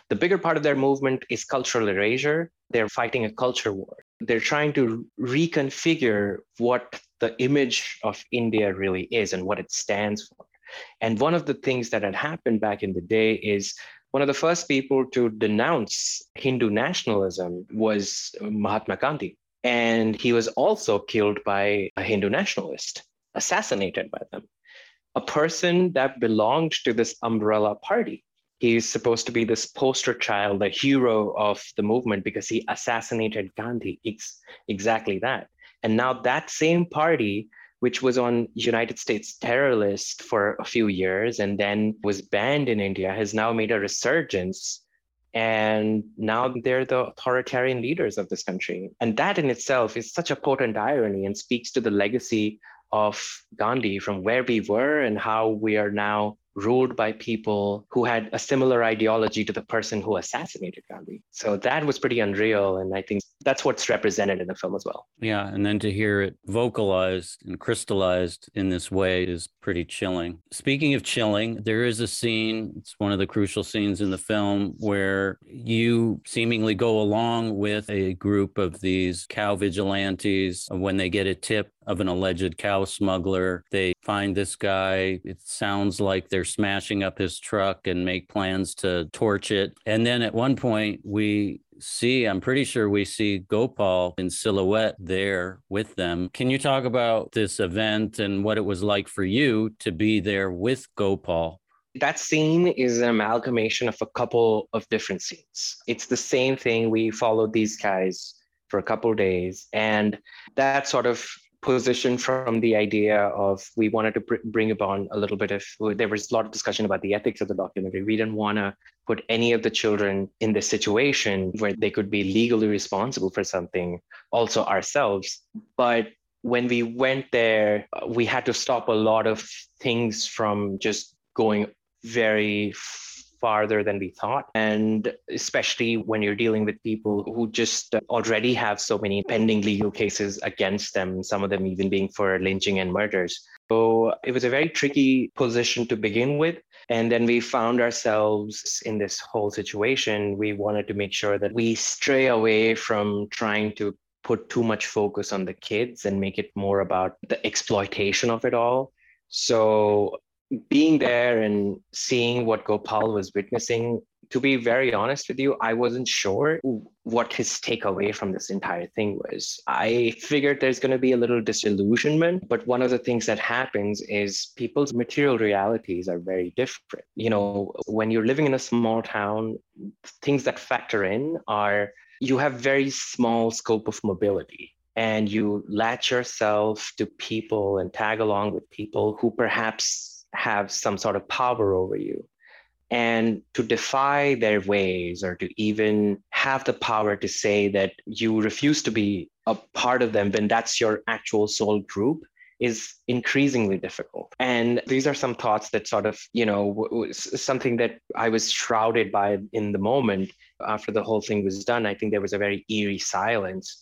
The 0.09 0.15
bigger 0.15 0.37
part 0.37 0.57
of 0.57 0.63
their 0.63 0.75
movement 0.75 1.23
is 1.29 1.45
cultural 1.45 1.87
erasure. 1.87 2.51
They're 2.69 2.89
fighting 2.89 3.23
a 3.23 3.31
culture 3.31 3.71
war. 3.71 3.95
They're 4.21 4.39
trying 4.39 4.73
to 4.73 5.05
reconfigure 5.19 6.37
what 6.57 6.99
the 7.19 7.35
image 7.39 7.99
of 8.03 8.23
India 8.31 8.73
really 8.73 9.03
is 9.03 9.33
and 9.33 9.45
what 9.45 9.59
it 9.59 9.71
stands 9.71 10.27
for. 10.27 10.45
And 11.01 11.19
one 11.19 11.33
of 11.33 11.45
the 11.45 11.53
things 11.53 11.89
that 11.89 12.03
had 12.03 12.15
happened 12.15 12.61
back 12.61 12.83
in 12.83 12.93
the 12.93 13.01
day 13.01 13.33
is 13.33 13.73
one 14.11 14.21
of 14.21 14.27
the 14.27 14.33
first 14.33 14.67
people 14.67 15.05
to 15.11 15.29
denounce 15.29 16.21
Hindu 16.35 16.69
nationalism 16.69 17.65
was 17.71 18.33
Mahatma 18.41 18.97
Gandhi. 18.97 19.37
And 19.63 20.19
he 20.19 20.33
was 20.33 20.47
also 20.49 20.99
killed 20.99 21.39
by 21.45 21.91
a 21.97 22.03
Hindu 22.03 22.29
nationalist, 22.29 23.03
assassinated 23.35 24.09
by 24.09 24.21
them. 24.31 24.47
A 25.15 25.21
person 25.21 25.93
that 25.93 26.19
belonged 26.19 26.71
to 26.85 26.93
this 26.93 27.15
umbrella 27.23 27.75
party. 27.75 28.23
He's 28.59 28.87
supposed 28.87 29.25
to 29.25 29.31
be 29.31 29.45
this 29.45 29.65
poster 29.65 30.13
child, 30.13 30.59
the 30.59 30.69
hero 30.69 31.33
of 31.37 31.63
the 31.77 31.83
movement 31.83 32.23
because 32.23 32.47
he 32.47 32.65
assassinated 32.67 33.55
Gandhi. 33.55 33.99
It's 34.03 34.39
exactly 34.67 35.19
that. 35.19 35.47
And 35.81 35.95
now 35.95 36.21
that 36.21 36.49
same 36.49 36.85
party 36.85 37.49
which 37.79 38.01
was 38.01 38.17
on 38.17 38.49
United 38.53 38.99
States 38.99 39.37
terror 39.37 39.75
list 39.75 40.23
for 40.23 40.57
a 40.59 40.65
few 40.65 40.87
years 40.87 41.39
and 41.39 41.57
then 41.57 41.95
was 42.03 42.21
banned 42.21 42.67
in 42.67 42.79
India, 42.79 43.13
has 43.13 43.33
now 43.33 43.53
made 43.53 43.71
a 43.71 43.79
resurgence. 43.79 44.81
And 45.33 46.03
now 46.17 46.53
they're 46.63 46.85
the 46.85 47.05
authoritarian 47.05 47.81
leaders 47.81 48.17
of 48.17 48.27
this 48.29 48.43
country. 48.43 48.91
And 48.99 49.15
that 49.17 49.37
in 49.37 49.49
itself 49.49 49.95
is 49.95 50.11
such 50.11 50.31
a 50.31 50.35
potent 50.35 50.75
irony 50.75 51.25
and 51.25 51.37
speaks 51.37 51.71
to 51.71 51.81
the 51.81 51.91
legacy 51.91 52.59
of 52.91 53.43
Gandhi 53.55 53.99
from 53.99 54.23
where 54.23 54.43
we 54.43 54.61
were 54.61 55.01
and 55.01 55.17
how 55.17 55.49
we 55.49 55.77
are 55.77 55.91
now 55.91 56.37
ruled 56.63 56.95
by 56.95 57.11
people 57.13 57.85
who 57.89 58.05
had 58.05 58.29
a 58.33 58.39
similar 58.39 58.83
ideology 58.83 59.43
to 59.45 59.53
the 59.53 59.61
person 59.61 60.01
who 60.01 60.17
assassinated 60.17 60.83
Gandhi. 60.89 61.21
So 61.31 61.57
that 61.57 61.85
was 61.85 61.99
pretty 61.99 62.19
unreal. 62.19 62.77
And 62.77 62.95
I 62.95 63.01
think 63.01 63.21
that's 63.45 63.63
what's 63.63 63.89
represented 63.89 64.41
in 64.41 64.47
the 64.47 64.55
film 64.55 64.75
as 64.75 64.85
well. 64.85 65.07
Yeah. 65.19 65.47
And 65.47 65.65
then 65.65 65.79
to 65.79 65.91
hear 65.91 66.21
it 66.21 66.37
vocalized 66.45 67.45
and 67.45 67.59
crystallized 67.59 68.49
in 68.55 68.69
this 68.69 68.91
way 68.91 69.23
is 69.23 69.47
pretty 69.61 69.85
chilling. 69.85 70.39
Speaking 70.51 70.93
of 70.93 71.03
chilling, 71.03 71.55
there 71.63 71.85
is 71.85 71.99
a 71.99 72.07
scene, 72.07 72.73
it's 72.77 72.95
one 72.97 73.11
of 73.11 73.19
the 73.19 73.27
crucial 73.27 73.63
scenes 73.63 74.01
in 74.01 74.11
the 74.11 74.17
film 74.17 74.75
where 74.79 75.39
you 75.45 76.21
seemingly 76.25 76.75
go 76.75 76.99
along 76.99 77.57
with 77.57 77.89
a 77.89 78.13
group 78.15 78.57
of 78.57 78.79
these 78.81 79.25
cow 79.29 79.55
vigilantes 79.55 80.67
when 80.71 80.97
they 80.97 81.09
get 81.09 81.27
a 81.27 81.35
tip 81.35 81.71
of 81.87 82.01
an 82.01 82.07
alleged 82.07 82.57
cow 82.57 82.85
smuggler. 82.85 83.63
They 83.71 83.93
find 84.01 84.35
this 84.35 84.55
guy. 84.55 85.19
It 85.23 85.41
sounds 85.43 85.99
like 85.99 86.29
they're 86.29 86.45
smashing 86.45 87.03
up 87.03 87.17
his 87.17 87.39
truck 87.39 87.87
and 87.87 88.05
make 88.05 88.29
plans 88.29 88.75
to 88.75 89.05
torch 89.11 89.51
it. 89.51 89.77
And 89.85 90.05
then 90.05 90.21
at 90.21 90.33
one 90.33 90.55
point, 90.55 91.01
we 91.03 91.61
see, 91.81 92.25
I'm 92.25 92.41
pretty 92.41 92.63
sure 92.63 92.89
we 92.89 93.05
see 93.05 93.39
Gopal 93.39 94.13
in 94.17 94.29
silhouette 94.29 94.95
there 94.99 95.61
with 95.69 95.95
them. 95.95 96.29
Can 96.33 96.49
you 96.49 96.59
talk 96.59 96.85
about 96.85 97.31
this 97.31 97.59
event 97.59 98.19
and 98.19 98.43
what 98.43 98.57
it 98.57 98.65
was 98.65 98.83
like 98.83 99.07
for 99.07 99.23
you 99.23 99.71
to 99.79 99.91
be 99.91 100.19
there 100.19 100.51
with 100.51 100.87
Gopal? 100.95 101.61
That 101.95 102.19
scene 102.19 102.67
is 102.67 103.01
an 103.01 103.09
amalgamation 103.09 103.87
of 103.87 103.97
a 104.01 104.05
couple 104.05 104.69
of 104.73 104.87
different 104.89 105.21
scenes. 105.21 105.77
It's 105.87 106.05
the 106.05 106.17
same 106.17 106.55
thing. 106.55 106.89
We 106.89 107.09
followed 107.11 107.51
these 107.51 107.77
guys 107.77 108.35
for 108.67 108.77
a 108.77 108.83
couple 108.83 109.13
days, 109.15 109.67
and 109.73 110.19
that 110.55 110.87
sort 110.87 111.07
of 111.07 111.27
position 111.61 112.17
from 112.17 112.59
the 112.61 112.75
idea 112.75 113.19
of 113.19 113.67
we 113.75 113.89
wanted 113.89 114.13
to 114.13 114.21
br- 114.21 114.35
bring 114.45 114.71
upon 114.71 115.07
a 115.11 115.17
little 115.17 115.37
bit 115.37 115.51
of 115.51 115.63
there 115.97 116.07
was 116.07 116.31
a 116.31 116.33
lot 116.33 116.45
of 116.45 116.51
discussion 116.51 116.85
about 116.85 117.01
the 117.01 117.13
ethics 117.13 117.41
of 117.41 117.47
the 117.47 117.55
documentary. 117.55 118.03
We 118.03 118.15
didn't 118.15 118.35
want 118.35 118.57
to 118.57 118.75
put 119.07 119.23
any 119.29 119.53
of 119.53 119.63
the 119.63 119.69
children 119.69 120.29
in 120.39 120.53
this 120.53 120.67
situation 120.67 121.51
where 121.59 121.73
they 121.73 121.91
could 121.91 122.09
be 122.09 122.23
legally 122.23 122.67
responsible 122.67 123.29
for 123.29 123.43
something 123.43 123.99
also 124.31 124.63
ourselves. 124.63 125.41
But 125.75 126.07
when 126.41 126.67
we 126.67 126.83
went 126.83 127.25
there 127.31 127.87
we 128.07 128.25
had 128.25 128.45
to 128.45 128.53
stop 128.53 128.87
a 128.87 128.93
lot 128.93 129.27
of 129.27 129.45
things 129.81 130.25
from 130.25 130.79
just 130.79 131.15
going 131.33 131.67
very 132.03 132.73
farther 133.39 133.83
than 133.83 133.99
we 133.99 134.09
thought. 134.09 134.45
And 134.55 135.13
especially 135.29 135.97
when 135.97 136.21
you're 136.21 136.35
dealing 136.35 136.65
with 136.65 136.81
people 136.83 137.23
who 137.23 137.49
just 137.51 137.95
already 138.09 138.53
have 138.53 138.79
so 138.79 138.97
many 138.97 139.23
pending 139.23 139.61
legal 139.61 139.91
cases 139.91 140.37
against 140.43 140.93
them, 140.93 141.23
some 141.23 141.43
of 141.43 141.49
them 141.49 141.65
even 141.65 141.89
being 141.89 142.09
for 142.09 142.39
lynching 142.39 142.79
and 142.79 142.91
murders. 142.91 143.41
So 143.69 144.13
it 144.23 144.31
was 144.31 144.43
a 144.43 144.49
very 144.49 144.69
tricky 144.69 145.31
position 145.35 145.85
to 145.87 145.95
begin 145.95 146.37
with. 146.37 146.57
And 146.89 147.11
then 147.11 147.25
we 147.25 147.39
found 147.39 147.81
ourselves 147.81 148.81
in 148.85 148.97
this 148.97 149.19
whole 149.19 149.51
situation. 149.51 150.37
We 150.37 150.53
wanted 150.53 150.87
to 150.87 150.93
make 150.93 151.13
sure 151.13 151.37
that 151.37 151.53
we 151.53 151.75
stray 151.75 152.27
away 152.27 152.73
from 152.75 153.27
trying 153.29 153.75
to 153.75 153.95
put 154.23 154.49
too 154.49 154.63
much 154.63 154.87
focus 154.87 155.31
on 155.31 155.45
the 155.45 155.53
kids 155.53 156.05
and 156.05 156.19
make 156.19 156.37
it 156.37 156.51
more 156.55 156.79
about 156.79 157.17
the 157.27 157.45
exploitation 157.45 158.29
of 158.29 158.43
it 158.43 158.53
all. 158.53 158.91
So 159.27 160.17
being 160.69 160.99
there 160.99 161.41
and 161.41 161.79
seeing 161.91 162.45
what 162.45 162.65
Gopal 162.65 163.13
was 163.13 163.31
witnessing, 163.33 164.01
to 164.29 164.39
be 164.39 164.55
very 164.55 164.93
honest 164.93 165.27
with 165.27 165.39
you, 165.39 165.57
I 165.59 165.73
wasn't 165.73 166.07
sure 166.07 166.59
what 167.03 167.33
his 167.33 167.49
takeaway 167.59 168.13
from 168.13 168.31
this 168.31 168.49
entire 168.49 168.85
thing 168.87 169.17
was. 169.17 169.59
I 169.67 170.13
figured 170.19 170.59
there's 170.59 170.79
going 170.79 170.91
to 170.91 170.99
be 170.99 171.13
a 171.13 171.17
little 171.17 171.41
disillusionment, 171.41 172.47
but 172.47 172.65
one 172.67 172.81
of 172.81 172.91
the 172.91 172.99
things 172.99 173.25
that 173.25 173.39
happens 173.39 174.01
is 174.01 174.51
people's 174.55 174.93
material 174.93 175.37
realities 175.37 176.07
are 176.07 176.19
very 176.19 176.53
different. 176.55 177.05
You 177.15 177.31
know, 177.31 177.73
when 177.87 178.11
you're 178.11 178.25
living 178.25 178.45
in 178.45 178.53
a 178.53 178.59
small 178.59 179.01
town, 179.01 179.57
things 180.21 180.43
that 180.43 180.59
factor 180.59 181.03
in 181.03 181.37
are 181.47 181.91
you 182.19 182.37
have 182.37 182.53
very 182.53 182.89
small 182.89 183.49
scope 183.49 183.87
of 183.87 183.99
mobility 184.03 184.75
and 184.95 185.31
you 185.31 185.63
latch 185.69 186.11
yourself 186.11 186.91
to 186.97 187.05
people 187.05 187.79
and 187.79 187.93
tag 187.93 188.19
along 188.19 188.53
with 188.53 188.69
people 188.69 189.17
who 189.21 189.31
perhaps 189.31 190.18
have 190.33 190.71
some 190.71 190.97
sort 190.97 191.15
of 191.15 191.27
power 191.27 191.73
over 191.73 191.95
you. 191.95 192.27
And 192.91 193.43
to 193.53 193.61
defy 193.61 194.35
their 194.35 194.61
ways 194.61 195.23
or 195.23 195.35
to 195.35 195.61
even 195.61 196.23
have 196.31 196.63
the 196.63 196.73
power 196.73 197.15
to 197.15 197.27
say 197.27 197.67
that 197.69 197.93
you 198.05 198.41
refuse 198.41 198.81
to 198.83 198.91
be 198.91 199.29
a 199.45 199.55
part 199.73 200.01
of 200.01 200.11
them 200.11 200.31
when 200.31 200.47
that's 200.47 200.81
your 200.81 201.03
actual 201.07 201.47
soul 201.47 201.81
group 201.81 202.23
is 202.59 202.95
increasingly 203.07 203.77
difficult. 203.77 204.33
And 204.39 204.81
these 204.85 205.07
are 205.07 205.13
some 205.13 205.35
thoughts 205.35 205.69
that 205.69 205.87
sort 205.87 206.05
of, 206.05 206.19
you 206.33 206.45
know, 206.45 207.07
something 207.11 207.77
that 207.77 207.99
I 208.15 208.29
was 208.29 208.51
shrouded 208.51 209.11
by 209.11 209.37
in 209.53 209.71
the 209.71 209.79
moment 209.79 210.31
after 210.65 210.91
the 210.91 211.03
whole 211.03 211.21
thing 211.21 211.45
was 211.45 211.63
done. 211.63 211.85
I 211.85 211.93
think 211.93 212.11
there 212.11 212.21
was 212.21 212.33
a 212.33 212.37
very 212.37 212.65
eerie 212.69 212.97
silence, 212.97 213.79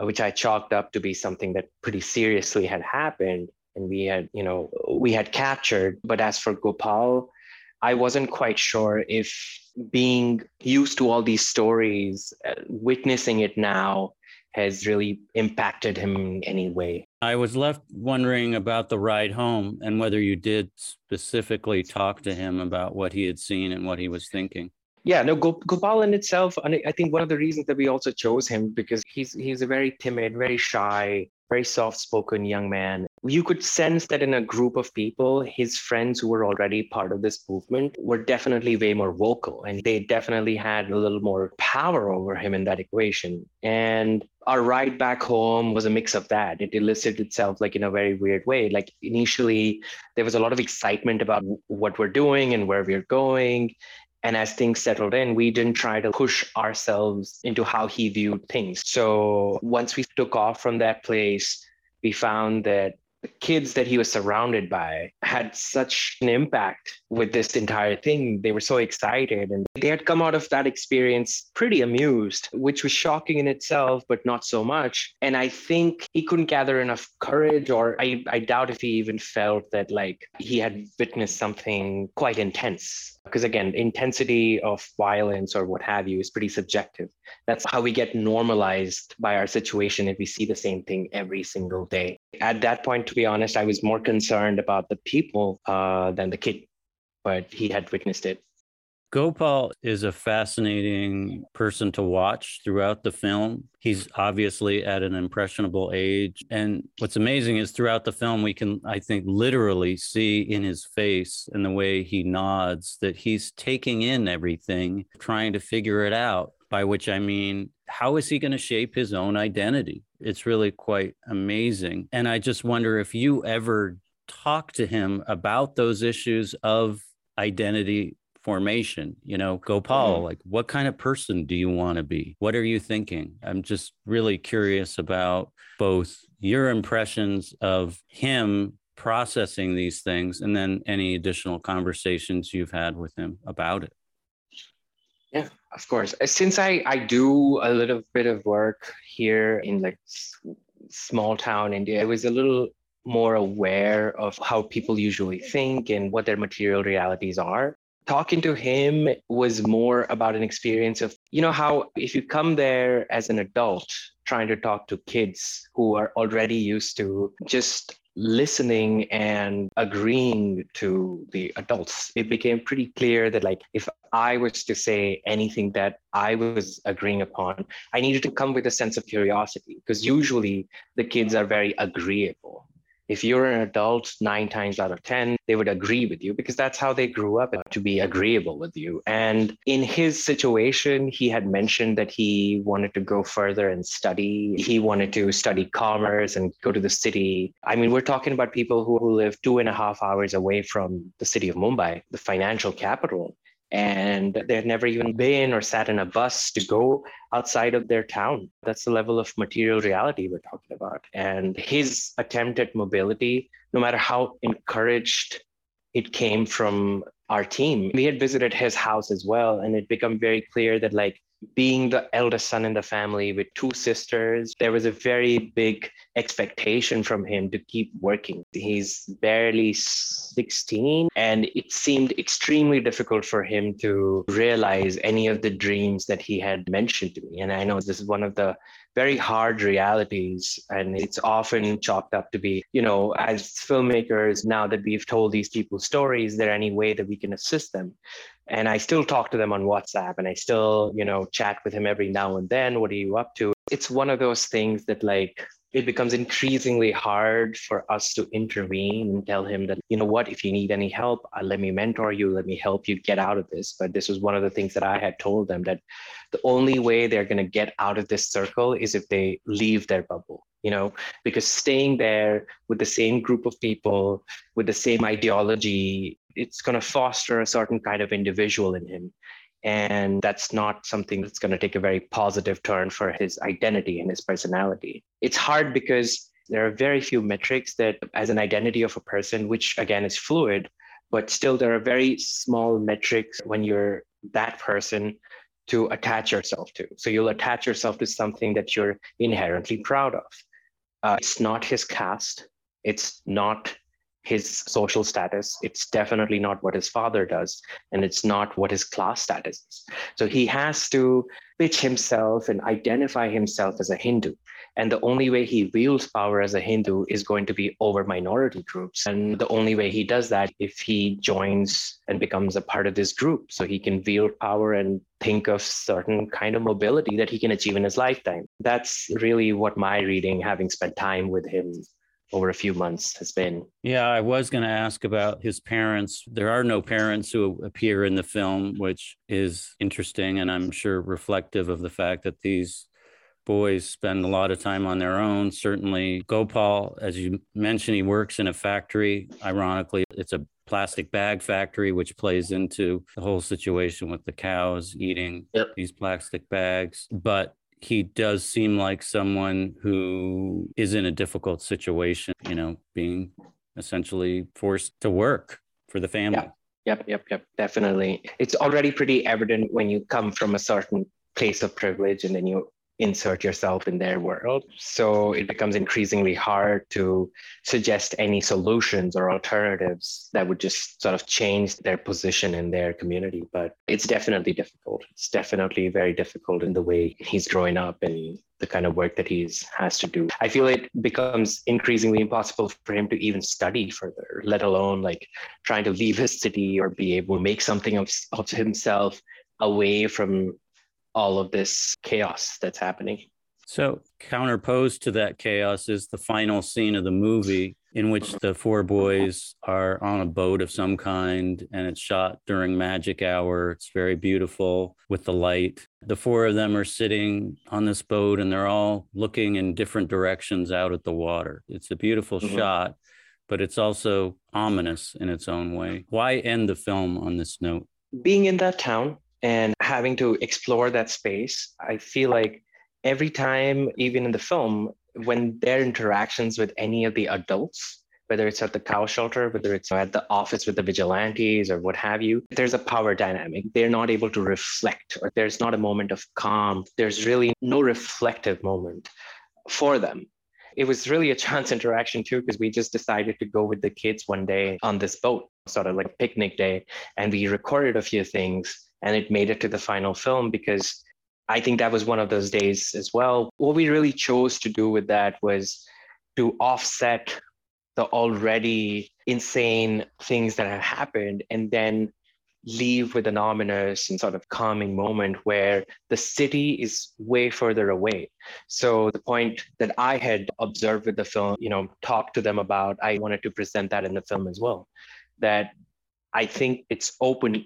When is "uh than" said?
95.66-96.30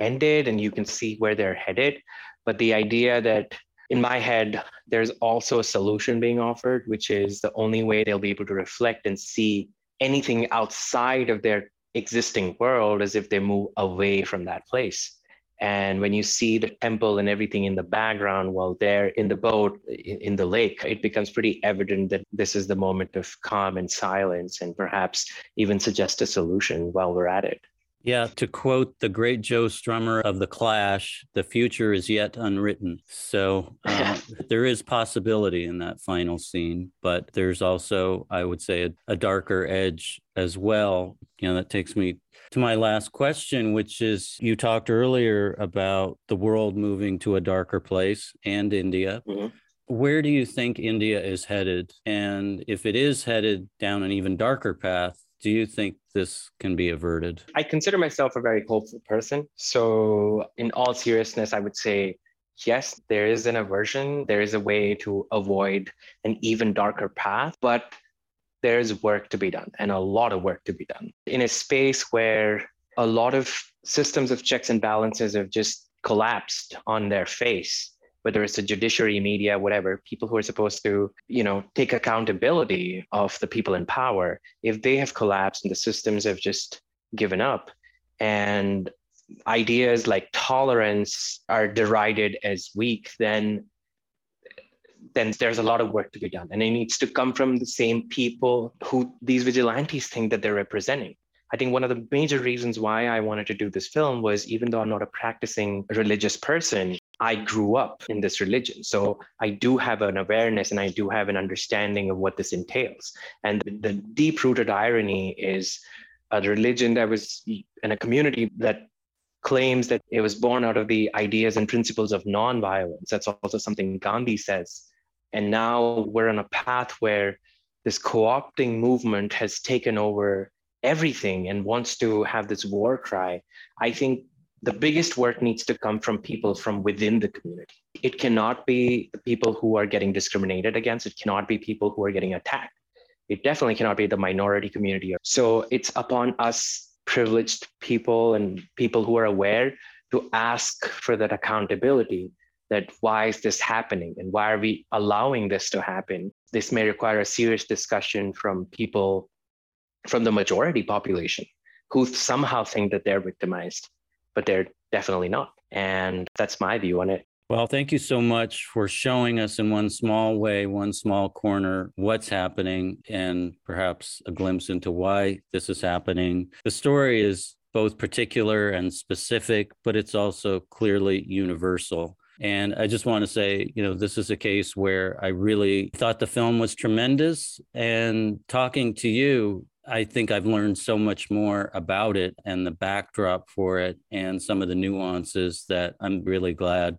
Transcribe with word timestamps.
ended 0.00 0.48
and 0.48 0.60
you 0.60 0.70
can 0.70 0.84
see 0.84 1.16
where 1.18 1.34
they're 1.34 1.54
headed. 1.54 2.00
But 2.44 2.58
the 2.58 2.74
idea 2.74 3.20
that 3.20 3.54
in 3.90 4.00
my 4.00 4.18
head, 4.18 4.62
there's 4.86 5.10
also 5.20 5.58
a 5.58 5.64
solution 5.64 6.20
being 6.20 6.40
offered, 6.40 6.84
which 6.86 7.10
is 7.10 7.40
the 7.40 7.52
only 7.54 7.82
way 7.82 8.04
they'll 8.04 8.18
be 8.18 8.30
able 8.30 8.46
to 8.46 8.54
reflect 8.54 9.06
and 9.06 9.18
see 9.18 9.68
anything 10.00 10.50
outside 10.50 11.28
of 11.28 11.42
their 11.42 11.70
existing 11.94 12.56
world 12.60 13.02
is 13.02 13.14
if 13.14 13.28
they 13.28 13.40
move 13.40 13.68
away 13.76 14.22
from 14.22 14.44
that 14.44 14.66
place. 14.66 15.16
And 15.60 16.00
when 16.00 16.14
you 16.14 16.22
see 16.22 16.56
the 16.56 16.70
temple 16.80 17.18
and 17.18 17.28
everything 17.28 17.64
in 17.64 17.74
the 17.74 17.82
background 17.82 18.54
while 18.54 18.78
they're 18.80 19.08
in 19.08 19.28
the 19.28 19.36
boat 19.36 19.78
in 19.88 20.34
the 20.34 20.46
lake, 20.46 20.82
it 20.86 21.02
becomes 21.02 21.28
pretty 21.28 21.62
evident 21.62 22.10
that 22.10 22.24
this 22.32 22.56
is 22.56 22.66
the 22.66 22.76
moment 22.76 23.14
of 23.14 23.30
calm 23.42 23.76
and 23.76 23.90
silence 23.90 24.62
and 24.62 24.74
perhaps 24.74 25.30
even 25.56 25.78
suggest 25.78 26.22
a 26.22 26.26
solution 26.26 26.92
while 26.92 27.12
we're 27.12 27.26
at 27.26 27.44
it. 27.44 27.60
Yeah, 28.02 28.28
to 28.36 28.46
quote 28.46 28.94
the 29.00 29.08
great 29.08 29.42
Joe 29.42 29.66
Strummer 29.66 30.22
of 30.22 30.38
The 30.38 30.46
Clash, 30.46 31.24
the 31.34 31.42
future 31.42 31.92
is 31.92 32.08
yet 32.08 32.36
unwritten. 32.36 33.00
So 33.06 33.76
uh, 33.84 34.18
there 34.48 34.64
is 34.64 34.82
possibility 34.82 35.64
in 35.64 35.78
that 35.78 36.00
final 36.00 36.38
scene, 36.38 36.92
but 37.02 37.30
there's 37.34 37.60
also, 37.60 38.26
I 38.30 38.44
would 38.44 38.62
say, 38.62 38.84
a, 38.84 38.90
a 39.06 39.16
darker 39.16 39.66
edge 39.66 40.20
as 40.34 40.56
well. 40.56 41.18
You 41.40 41.48
know, 41.48 41.54
that 41.56 41.68
takes 41.68 41.94
me 41.94 42.16
to 42.52 42.58
my 42.58 42.74
last 42.74 43.12
question, 43.12 43.74
which 43.74 44.00
is 44.00 44.36
you 44.40 44.56
talked 44.56 44.88
earlier 44.88 45.54
about 45.58 46.18
the 46.28 46.36
world 46.36 46.76
moving 46.76 47.18
to 47.20 47.36
a 47.36 47.40
darker 47.40 47.80
place 47.80 48.32
and 48.44 48.72
India. 48.72 49.22
Mm-hmm 49.28 49.48
where 49.90 50.22
do 50.22 50.28
you 50.28 50.46
think 50.46 50.78
India 50.78 51.20
is 51.20 51.44
headed? 51.44 51.92
And 52.06 52.64
if 52.68 52.86
it 52.86 52.94
is 52.94 53.24
headed 53.24 53.68
down 53.80 54.04
an 54.04 54.12
even 54.12 54.36
darker 54.36 54.72
path, 54.72 55.18
do 55.40 55.50
you 55.50 55.66
think 55.66 55.96
this 56.14 56.50
can 56.60 56.76
be 56.76 56.90
averted? 56.90 57.42
I 57.54 57.62
consider 57.62 57.98
myself 57.98 58.36
a 58.36 58.40
very 58.40 58.64
hopeful 58.68 59.00
person. 59.06 59.48
So, 59.56 60.46
in 60.56 60.70
all 60.72 60.94
seriousness, 60.94 61.52
I 61.52 61.60
would 61.60 61.76
say 61.76 62.18
yes, 62.66 63.00
there 63.08 63.26
is 63.26 63.46
an 63.46 63.56
aversion. 63.56 64.26
There 64.26 64.40
is 64.40 64.54
a 64.54 64.60
way 64.60 64.94
to 64.96 65.26
avoid 65.32 65.90
an 66.24 66.38
even 66.42 66.74
darker 66.74 67.08
path, 67.08 67.56
but 67.60 67.92
there's 68.62 69.02
work 69.02 69.28
to 69.30 69.38
be 69.38 69.50
done 69.50 69.70
and 69.78 69.90
a 69.90 69.98
lot 69.98 70.32
of 70.32 70.42
work 70.42 70.64
to 70.64 70.72
be 70.72 70.84
done 70.84 71.10
in 71.26 71.42
a 71.42 71.48
space 71.48 72.12
where 72.12 72.68
a 72.98 73.06
lot 73.06 73.32
of 73.32 73.50
systems 73.84 74.30
of 74.30 74.42
checks 74.42 74.68
and 74.68 74.82
balances 74.82 75.34
have 75.34 75.48
just 75.48 75.88
collapsed 76.02 76.76
on 76.86 77.08
their 77.08 77.24
face 77.24 77.92
whether 78.22 78.42
it's 78.42 78.56
the 78.56 78.62
judiciary, 78.62 79.20
media, 79.20 79.58
whatever, 79.58 80.02
people 80.04 80.28
who 80.28 80.36
are 80.36 80.42
supposed 80.42 80.82
to, 80.84 81.12
you 81.28 81.42
know, 81.42 81.64
take 81.74 81.92
accountability 81.92 83.06
of 83.12 83.38
the 83.40 83.46
people 83.46 83.74
in 83.74 83.86
power, 83.86 84.40
if 84.62 84.82
they 84.82 84.96
have 84.96 85.14
collapsed 85.14 85.64
and 85.64 85.70
the 85.70 85.76
systems 85.76 86.24
have 86.24 86.38
just 86.38 86.82
given 87.14 87.40
up, 87.40 87.70
and 88.18 88.90
ideas 89.46 90.06
like 90.06 90.28
tolerance 90.32 91.40
are 91.48 91.68
derided 91.68 92.36
as 92.44 92.70
weak, 92.74 93.10
then 93.18 93.64
then 95.14 95.32
there's 95.40 95.58
a 95.58 95.62
lot 95.62 95.80
of 95.80 95.90
work 95.90 96.12
to 96.12 96.18
be 96.18 96.28
done. 96.28 96.48
And 96.50 96.62
it 96.62 96.70
needs 96.70 96.98
to 96.98 97.06
come 97.06 97.32
from 97.32 97.56
the 97.56 97.66
same 97.66 98.08
people 98.08 98.74
who 98.84 99.14
these 99.22 99.42
vigilantes 99.42 100.06
think 100.06 100.30
that 100.30 100.42
they're 100.42 100.54
representing. 100.54 101.14
I 101.52 101.56
think 101.56 101.72
one 101.72 101.82
of 101.82 101.90
the 101.90 102.06
major 102.12 102.38
reasons 102.38 102.78
why 102.78 103.08
I 103.08 103.18
wanted 103.20 103.48
to 103.48 103.54
do 103.54 103.70
this 103.70 103.88
film 103.88 104.22
was 104.22 104.46
even 104.46 104.70
though 104.70 104.80
I'm 104.80 104.88
not 104.88 105.02
a 105.02 105.06
practicing 105.06 105.84
religious 105.90 106.36
person, 106.36 106.96
I 107.20 107.34
grew 107.34 107.76
up 107.76 108.02
in 108.08 108.20
this 108.20 108.40
religion. 108.40 108.82
So 108.82 109.20
I 109.40 109.50
do 109.50 109.76
have 109.76 110.00
an 110.00 110.16
awareness 110.16 110.70
and 110.70 110.80
I 110.80 110.88
do 110.88 111.10
have 111.10 111.28
an 111.28 111.36
understanding 111.36 112.10
of 112.10 112.16
what 112.16 112.36
this 112.36 112.52
entails. 112.52 113.12
And 113.44 113.62
the 113.80 113.92
deep 113.92 114.42
rooted 114.42 114.70
irony 114.70 115.32
is 115.32 115.78
a 116.30 116.40
religion 116.40 116.94
that 116.94 117.08
was 117.08 117.42
in 117.46 117.92
a 117.92 117.96
community 117.96 118.50
that 118.56 118.86
claims 119.42 119.88
that 119.88 120.00
it 120.10 120.22
was 120.22 120.34
born 120.34 120.64
out 120.64 120.76
of 120.76 120.88
the 120.88 121.10
ideas 121.14 121.56
and 121.56 121.68
principles 121.68 122.12
of 122.12 122.24
nonviolence. 122.24 123.08
That's 123.10 123.28
also 123.28 123.58
something 123.58 123.98
Gandhi 123.98 124.36
says. 124.36 124.82
And 125.32 125.50
now 125.50 126.04
we're 126.08 126.28
on 126.28 126.38
a 126.38 126.48
path 126.48 126.92
where 127.00 127.38
this 127.84 127.98
co 127.98 128.22
opting 128.22 128.78
movement 128.78 129.32
has 129.34 129.60
taken 129.60 129.98
over 129.98 130.50
everything 130.82 131.48
and 131.48 131.64
wants 131.64 131.98
to 131.98 132.24
have 132.24 132.48
this 132.48 132.64
war 132.64 132.96
cry. 132.96 133.42
I 133.78 133.92
think 133.92 134.24
the 134.62 134.72
biggest 134.72 135.16
work 135.16 135.40
needs 135.40 135.64
to 135.64 135.78
come 135.78 135.98
from 135.98 136.18
people 136.18 136.54
from 136.54 136.82
within 136.82 137.18
the 137.18 137.28
community. 137.28 137.74
It 138.02 138.18
cannot 138.18 138.66
be 138.66 139.10
people 139.24 139.54
who 139.54 139.76
are 139.76 139.86
getting 139.86 140.12
discriminated 140.12 140.76
against. 140.76 141.06
It 141.06 141.14
cannot 141.20 141.48
be 141.48 141.56
people 141.56 141.90
who 141.90 142.04
are 142.04 142.10
getting 142.10 142.34
attacked. 142.34 142.74
It 143.28 143.42
definitely 143.42 143.76
cannot 143.76 143.96
be 143.96 144.06
the 144.06 144.16
minority 144.16 144.68
community. 144.68 145.14
So 145.22 145.66
it's 145.70 145.90
upon 145.96 146.34
us 146.38 146.88
privileged 147.06 147.68
people 147.80 148.34
and 148.34 148.60
people 148.76 149.04
who 149.04 149.16
are 149.16 149.24
aware 149.24 149.74
to 150.10 150.28
ask 150.32 150.86
for 150.86 151.16
that 151.16 151.32
accountability 151.32 152.32
that 152.68 152.90
why 153.00 153.26
is 153.26 153.40
this 153.40 153.60
happening 153.60 154.14
and 154.18 154.32
why 154.32 154.52
are 154.52 154.58
we 154.58 154.86
allowing 154.92 155.48
this 155.48 155.70
to 155.70 155.80
happen? 155.80 156.32
This 156.52 156.70
may 156.70 156.86
require 156.86 157.20
a 157.20 157.24
serious 157.24 157.64
discussion 157.64 158.32
from 158.32 158.66
people 158.66 159.30
from 160.08 160.24
the 160.24 160.32
majority 160.32 160.82
population 160.82 161.44
who 161.90 162.06
somehow 162.06 162.64
think 162.64 162.92
that 162.92 163.04
they're 163.04 163.20
victimized 163.20 163.88
but 164.34 164.46
they're 164.46 164.68
definitely 164.92 165.28
not. 165.28 165.52
And 165.70 166.28
that's 166.36 166.60
my 166.60 166.78
view 166.78 167.00
on 167.00 167.10
it. 167.10 167.26
Well, 167.48 167.66
thank 167.66 167.90
you 167.90 167.98
so 167.98 168.20
much 168.20 168.66
for 168.72 168.86
showing 168.86 169.40
us 169.40 169.58
in 169.58 169.70
one 169.70 169.90
small 169.90 170.38
way, 170.38 170.66
one 170.66 170.92
small 170.92 171.28
corner, 171.28 171.90
what's 171.96 172.28
happening 172.28 172.98
and 173.08 173.54
perhaps 173.66 174.22
a 174.24 174.30
glimpse 174.30 174.68
into 174.68 174.92
why 174.92 175.40
this 175.52 175.68
is 175.68 175.80
happening. 175.80 176.50
The 176.62 176.70
story 176.70 177.22
is 177.22 177.56
both 177.72 177.98
particular 177.98 178.70
and 178.70 178.94
specific, 178.94 179.72
but 179.82 179.96
it's 179.96 180.14
also 180.14 180.60
clearly 180.60 181.24
universal. 181.26 182.16
And 182.40 182.74
I 182.74 182.86
just 182.86 183.04
want 183.04 183.22
to 183.22 183.26
say, 183.26 183.70
you 183.74 183.82
know, 183.82 183.94
this 183.94 184.16
is 184.16 184.30
a 184.30 184.36
case 184.36 184.74
where 184.74 185.18
I 185.22 185.28
really 185.28 185.90
thought 185.94 186.20
the 186.20 186.26
film 186.26 186.58
was 186.58 186.74
tremendous. 186.74 187.60
And 187.74 188.40
talking 188.48 188.94
to 188.94 189.08
you, 189.08 189.66
I 189.86 190.04
think 190.04 190.30
I've 190.30 190.46
learned 190.46 190.78
so 190.78 190.98
much 190.98 191.30
more 191.30 191.70
about 191.74 192.16
it 192.16 192.34
and 192.44 192.66
the 192.66 192.70
backdrop 192.70 193.48
for 193.48 193.78
it 193.78 193.98
and 194.10 194.40
some 194.40 194.62
of 194.62 194.68
the 194.68 194.74
nuances 194.74 195.64
that 195.68 195.94
I'm 196.00 196.22
really 196.24 196.52
glad 196.52 196.98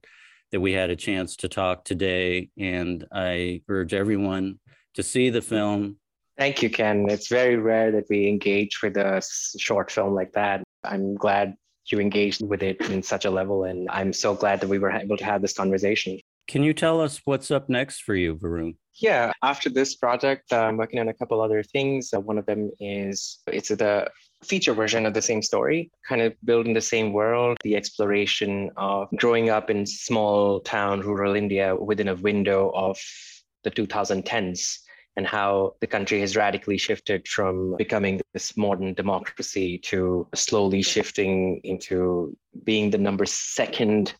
that 0.51 0.59
we 0.59 0.73
had 0.73 0.89
a 0.89 0.95
chance 0.95 1.36
to 1.38 1.47
talk 1.47 1.86
today. 1.86 2.49
And 2.57 3.05
I 3.11 3.61
urge 3.69 3.93
everyone 3.93 4.59
to 4.95 5.03
see 5.03 5.29
the 5.29 5.41
film. 5.41 5.97
Thank 6.38 6.63
you, 6.63 6.69
Ken. 6.69 7.07
It's 7.09 7.27
very 7.27 7.57
rare 7.57 7.91
that 7.91 8.05
we 8.09 8.27
engage 8.27 8.82
with 8.82 8.97
a 8.97 9.21
short 9.57 9.91
film 9.91 10.13
like 10.13 10.34
that. 10.34 10.63
I'm 10.84 11.15
glad 11.15 11.55
you 11.86 11.99
engaged 11.99 12.45
with 12.45 12.63
it 12.63 12.82
in 12.89 13.03
such 13.03 13.25
a 13.25 13.29
level. 13.29 13.63
And 13.65 13.89
I'm 13.89 14.11
so 14.13 14.34
glad 14.34 14.59
that 14.61 14.67
we 14.69 14.79
were 14.79 14.91
able 14.91 15.17
to 15.17 15.25
have 15.25 15.41
this 15.41 15.53
conversation. 15.53 16.19
Can 16.52 16.64
you 16.64 16.74
tell 16.74 16.99
us 16.99 17.22
what's 17.24 17.49
up 17.49 17.70
next 17.70 18.02
for 18.04 18.14
you, 18.14 18.36
Varun? 18.36 18.76
Yeah, 18.95 19.32
after 19.41 19.70
this 19.70 19.95
project, 19.95 20.52
I'm 20.52 20.76
working 20.76 20.99
on 20.99 21.08
a 21.08 21.14
couple 21.14 21.39
other 21.39 21.64
things. 21.64 22.14
Uh, 22.14 22.20
one 22.20 22.38
of 22.38 22.45
them 22.45 22.72
is 22.78 23.39
it's 23.47 23.70
the 23.70 24.12
feature 24.43 24.74
version 24.74 25.06
of 25.06 25.14
the 25.14 25.22
same 25.22 25.41
story, 25.41 25.89
kind 26.06 26.22
of 26.22 26.34
building 26.43 26.74
the 26.74 26.82
same 26.82 27.14
world, 27.14 27.58
the 27.64 27.78
exploration 27.78 28.70
of 28.76 29.08
growing 29.16 29.49
up 29.49 29.70
in 29.70 29.86
small 29.86 30.60
town 30.60 30.99
rural 30.99 31.38
India 31.38 31.74
within 31.74 32.10
a 32.10 32.16
window 32.16 32.70
of 32.76 32.99
the 33.64 33.72
2010s 33.72 34.80
and 35.16 35.26
how 35.26 35.76
the 35.80 35.88
country 35.88 36.20
has 36.20 36.36
radically 36.36 36.78
shifted 36.78 37.26
from 37.30 37.78
becoming 37.78 38.20
this 38.34 38.58
modern 38.58 38.93
democracy 38.93 39.78
to 39.78 40.28
slowly 40.36 40.82
shifting 40.82 41.62
into 41.64 42.36
being 42.66 42.89
the 42.89 42.97
number 42.97 43.26
second 43.26 44.16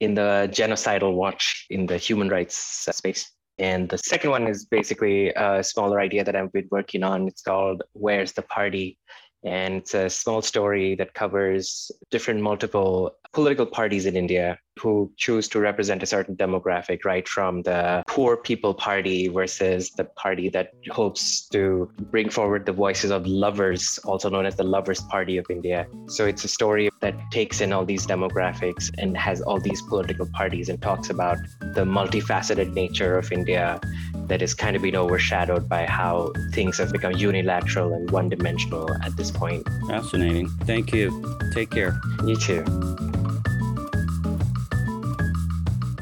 in 0.00 0.14
the 0.14 0.48
genocidal 0.52 1.14
watch 1.14 1.66
in 1.70 1.86
the 1.86 1.96
human 1.96 2.28
rights 2.28 2.86
uh, 2.88 2.92
space. 2.92 3.30
And 3.58 3.88
the 3.88 3.98
second 3.98 4.30
one 4.30 4.46
is 4.46 4.66
basically 4.66 5.30
a 5.34 5.64
smaller 5.64 6.00
idea 6.00 6.22
that 6.22 6.36
I've 6.36 6.52
been 6.52 6.68
working 6.70 7.02
on. 7.02 7.26
It's 7.26 7.42
called 7.42 7.82
Where's 7.92 8.32
the 8.32 8.42
Party? 8.42 8.98
And 9.44 9.74
it's 9.74 9.94
a 9.94 10.08
small 10.08 10.42
story 10.42 10.94
that 10.96 11.14
covers 11.14 11.90
different 12.10 12.40
multiple 12.40 13.12
political 13.38 13.66
parties 13.66 14.04
in 14.04 14.16
India 14.16 14.58
who 14.80 15.12
choose 15.16 15.46
to 15.48 15.60
represent 15.60 16.02
a 16.02 16.06
certain 16.06 16.34
demographic, 16.36 17.04
right 17.04 17.28
from 17.28 17.62
the 17.62 18.02
poor 18.08 18.36
people 18.36 18.74
party 18.74 19.28
versus 19.28 19.90
the 19.90 20.04
party 20.04 20.48
that 20.48 20.70
hopes 20.90 21.46
to 21.48 21.88
bring 22.10 22.28
forward 22.28 22.66
the 22.66 22.72
voices 22.72 23.12
of 23.12 23.24
lovers, 23.26 23.98
also 24.04 24.28
known 24.28 24.44
as 24.44 24.56
the 24.56 24.64
Lovers 24.64 25.00
Party 25.02 25.36
of 25.36 25.46
India. 25.50 25.86
So 26.08 26.26
it's 26.26 26.44
a 26.44 26.48
story 26.48 26.90
that 27.00 27.14
takes 27.30 27.60
in 27.60 27.72
all 27.72 27.84
these 27.84 28.08
demographics 28.08 28.90
and 28.98 29.16
has 29.16 29.40
all 29.40 29.60
these 29.60 29.82
political 29.82 30.26
parties 30.26 30.68
and 30.68 30.82
talks 30.82 31.08
about 31.10 31.38
the 31.74 31.84
multifaceted 31.84 32.72
nature 32.74 33.18
of 33.18 33.30
India 33.30 33.80
that 34.26 34.42
is 34.42 34.52
kind 34.52 34.74
of 34.74 34.82
been 34.82 34.96
overshadowed 34.96 35.68
by 35.68 35.86
how 35.86 36.32
things 36.52 36.78
have 36.78 36.90
become 36.92 37.12
unilateral 37.12 37.92
and 37.92 38.10
one 38.10 38.28
dimensional 38.28 38.92
at 39.04 39.16
this 39.16 39.30
point. 39.30 39.64
Fascinating. 39.86 40.48
Thank 40.64 40.92
you. 40.92 41.06
Take 41.54 41.70
care. 41.70 42.00
You 42.24 42.36
too. 42.36 42.64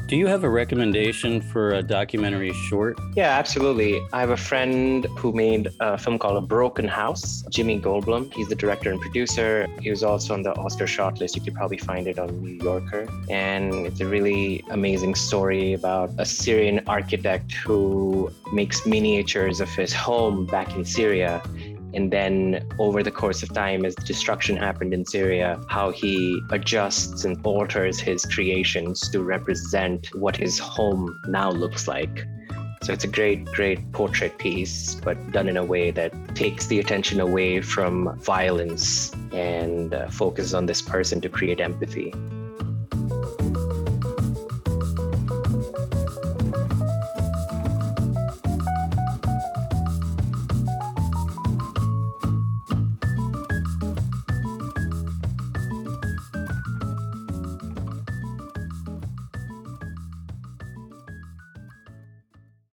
Do 0.07 0.15
you 0.15 0.25
have 0.27 0.45
a 0.45 0.49
recommendation 0.49 1.41
for 1.41 1.73
a 1.73 1.83
documentary 1.83 2.53
short? 2.53 2.97
Yeah, 3.13 3.37
absolutely. 3.37 3.99
I 4.13 4.21
have 4.21 4.29
a 4.29 4.37
friend 4.37 5.05
who 5.17 5.33
made 5.33 5.69
a 5.81 5.97
film 5.97 6.17
called 6.17 6.41
A 6.41 6.47
Broken 6.47 6.87
House, 6.87 7.43
Jimmy 7.49 7.77
Goldblum. 7.77 8.33
He's 8.33 8.47
the 8.47 8.55
director 8.55 8.89
and 8.89 9.01
producer. 9.01 9.67
He 9.81 9.89
was 9.89 10.03
also 10.03 10.33
on 10.33 10.43
the 10.43 10.55
Oscar 10.55 10.85
shortlist. 10.85 11.35
You 11.35 11.41
could 11.41 11.55
probably 11.55 11.77
find 11.77 12.07
it 12.07 12.17
on 12.19 12.41
New 12.41 12.63
Yorker. 12.63 13.09
And 13.29 13.73
it's 13.85 13.99
a 13.99 14.07
really 14.07 14.63
amazing 14.69 15.15
story 15.15 15.73
about 15.73 16.11
a 16.17 16.25
Syrian 16.25 16.79
architect 16.87 17.51
who 17.51 18.31
makes 18.53 18.85
miniatures 18.85 19.59
of 19.59 19.67
his 19.71 19.91
home 19.91 20.45
back 20.45 20.73
in 20.73 20.85
Syria 20.85 21.43
and 21.93 22.11
then 22.11 22.65
over 22.79 23.01
the 23.03 23.11
course 23.11 23.43
of 23.43 23.53
time 23.53 23.85
as 23.85 23.95
destruction 23.95 24.57
happened 24.57 24.93
in 24.93 25.05
syria 25.05 25.59
how 25.69 25.89
he 25.91 26.41
adjusts 26.51 27.25
and 27.25 27.37
alters 27.45 27.99
his 27.99 28.25
creations 28.25 29.09
to 29.09 29.23
represent 29.23 30.07
what 30.15 30.35
his 30.35 30.59
home 30.59 31.19
now 31.27 31.49
looks 31.49 31.87
like. 31.87 32.25
So 32.83 32.93
it's 32.93 33.03
a 33.03 33.07
great 33.07 33.45
great 33.45 33.91
portrait 33.91 34.37
piece 34.37 34.95
but 34.95 35.17
done 35.31 35.49
in 35.49 35.57
a 35.57 35.65
way 35.65 35.91
that 35.91 36.13
takes 36.35 36.67
the 36.67 36.79
attention 36.79 37.19
away 37.19 37.61
from 37.61 38.17
violence 38.19 39.11
and 39.31 39.93
uh, 39.93 40.09
focuses 40.09 40.53
on 40.53 40.67
this 40.67 40.81
person 40.81 41.19
to 41.21 41.29
create 41.29 41.59
empathy 41.59 42.13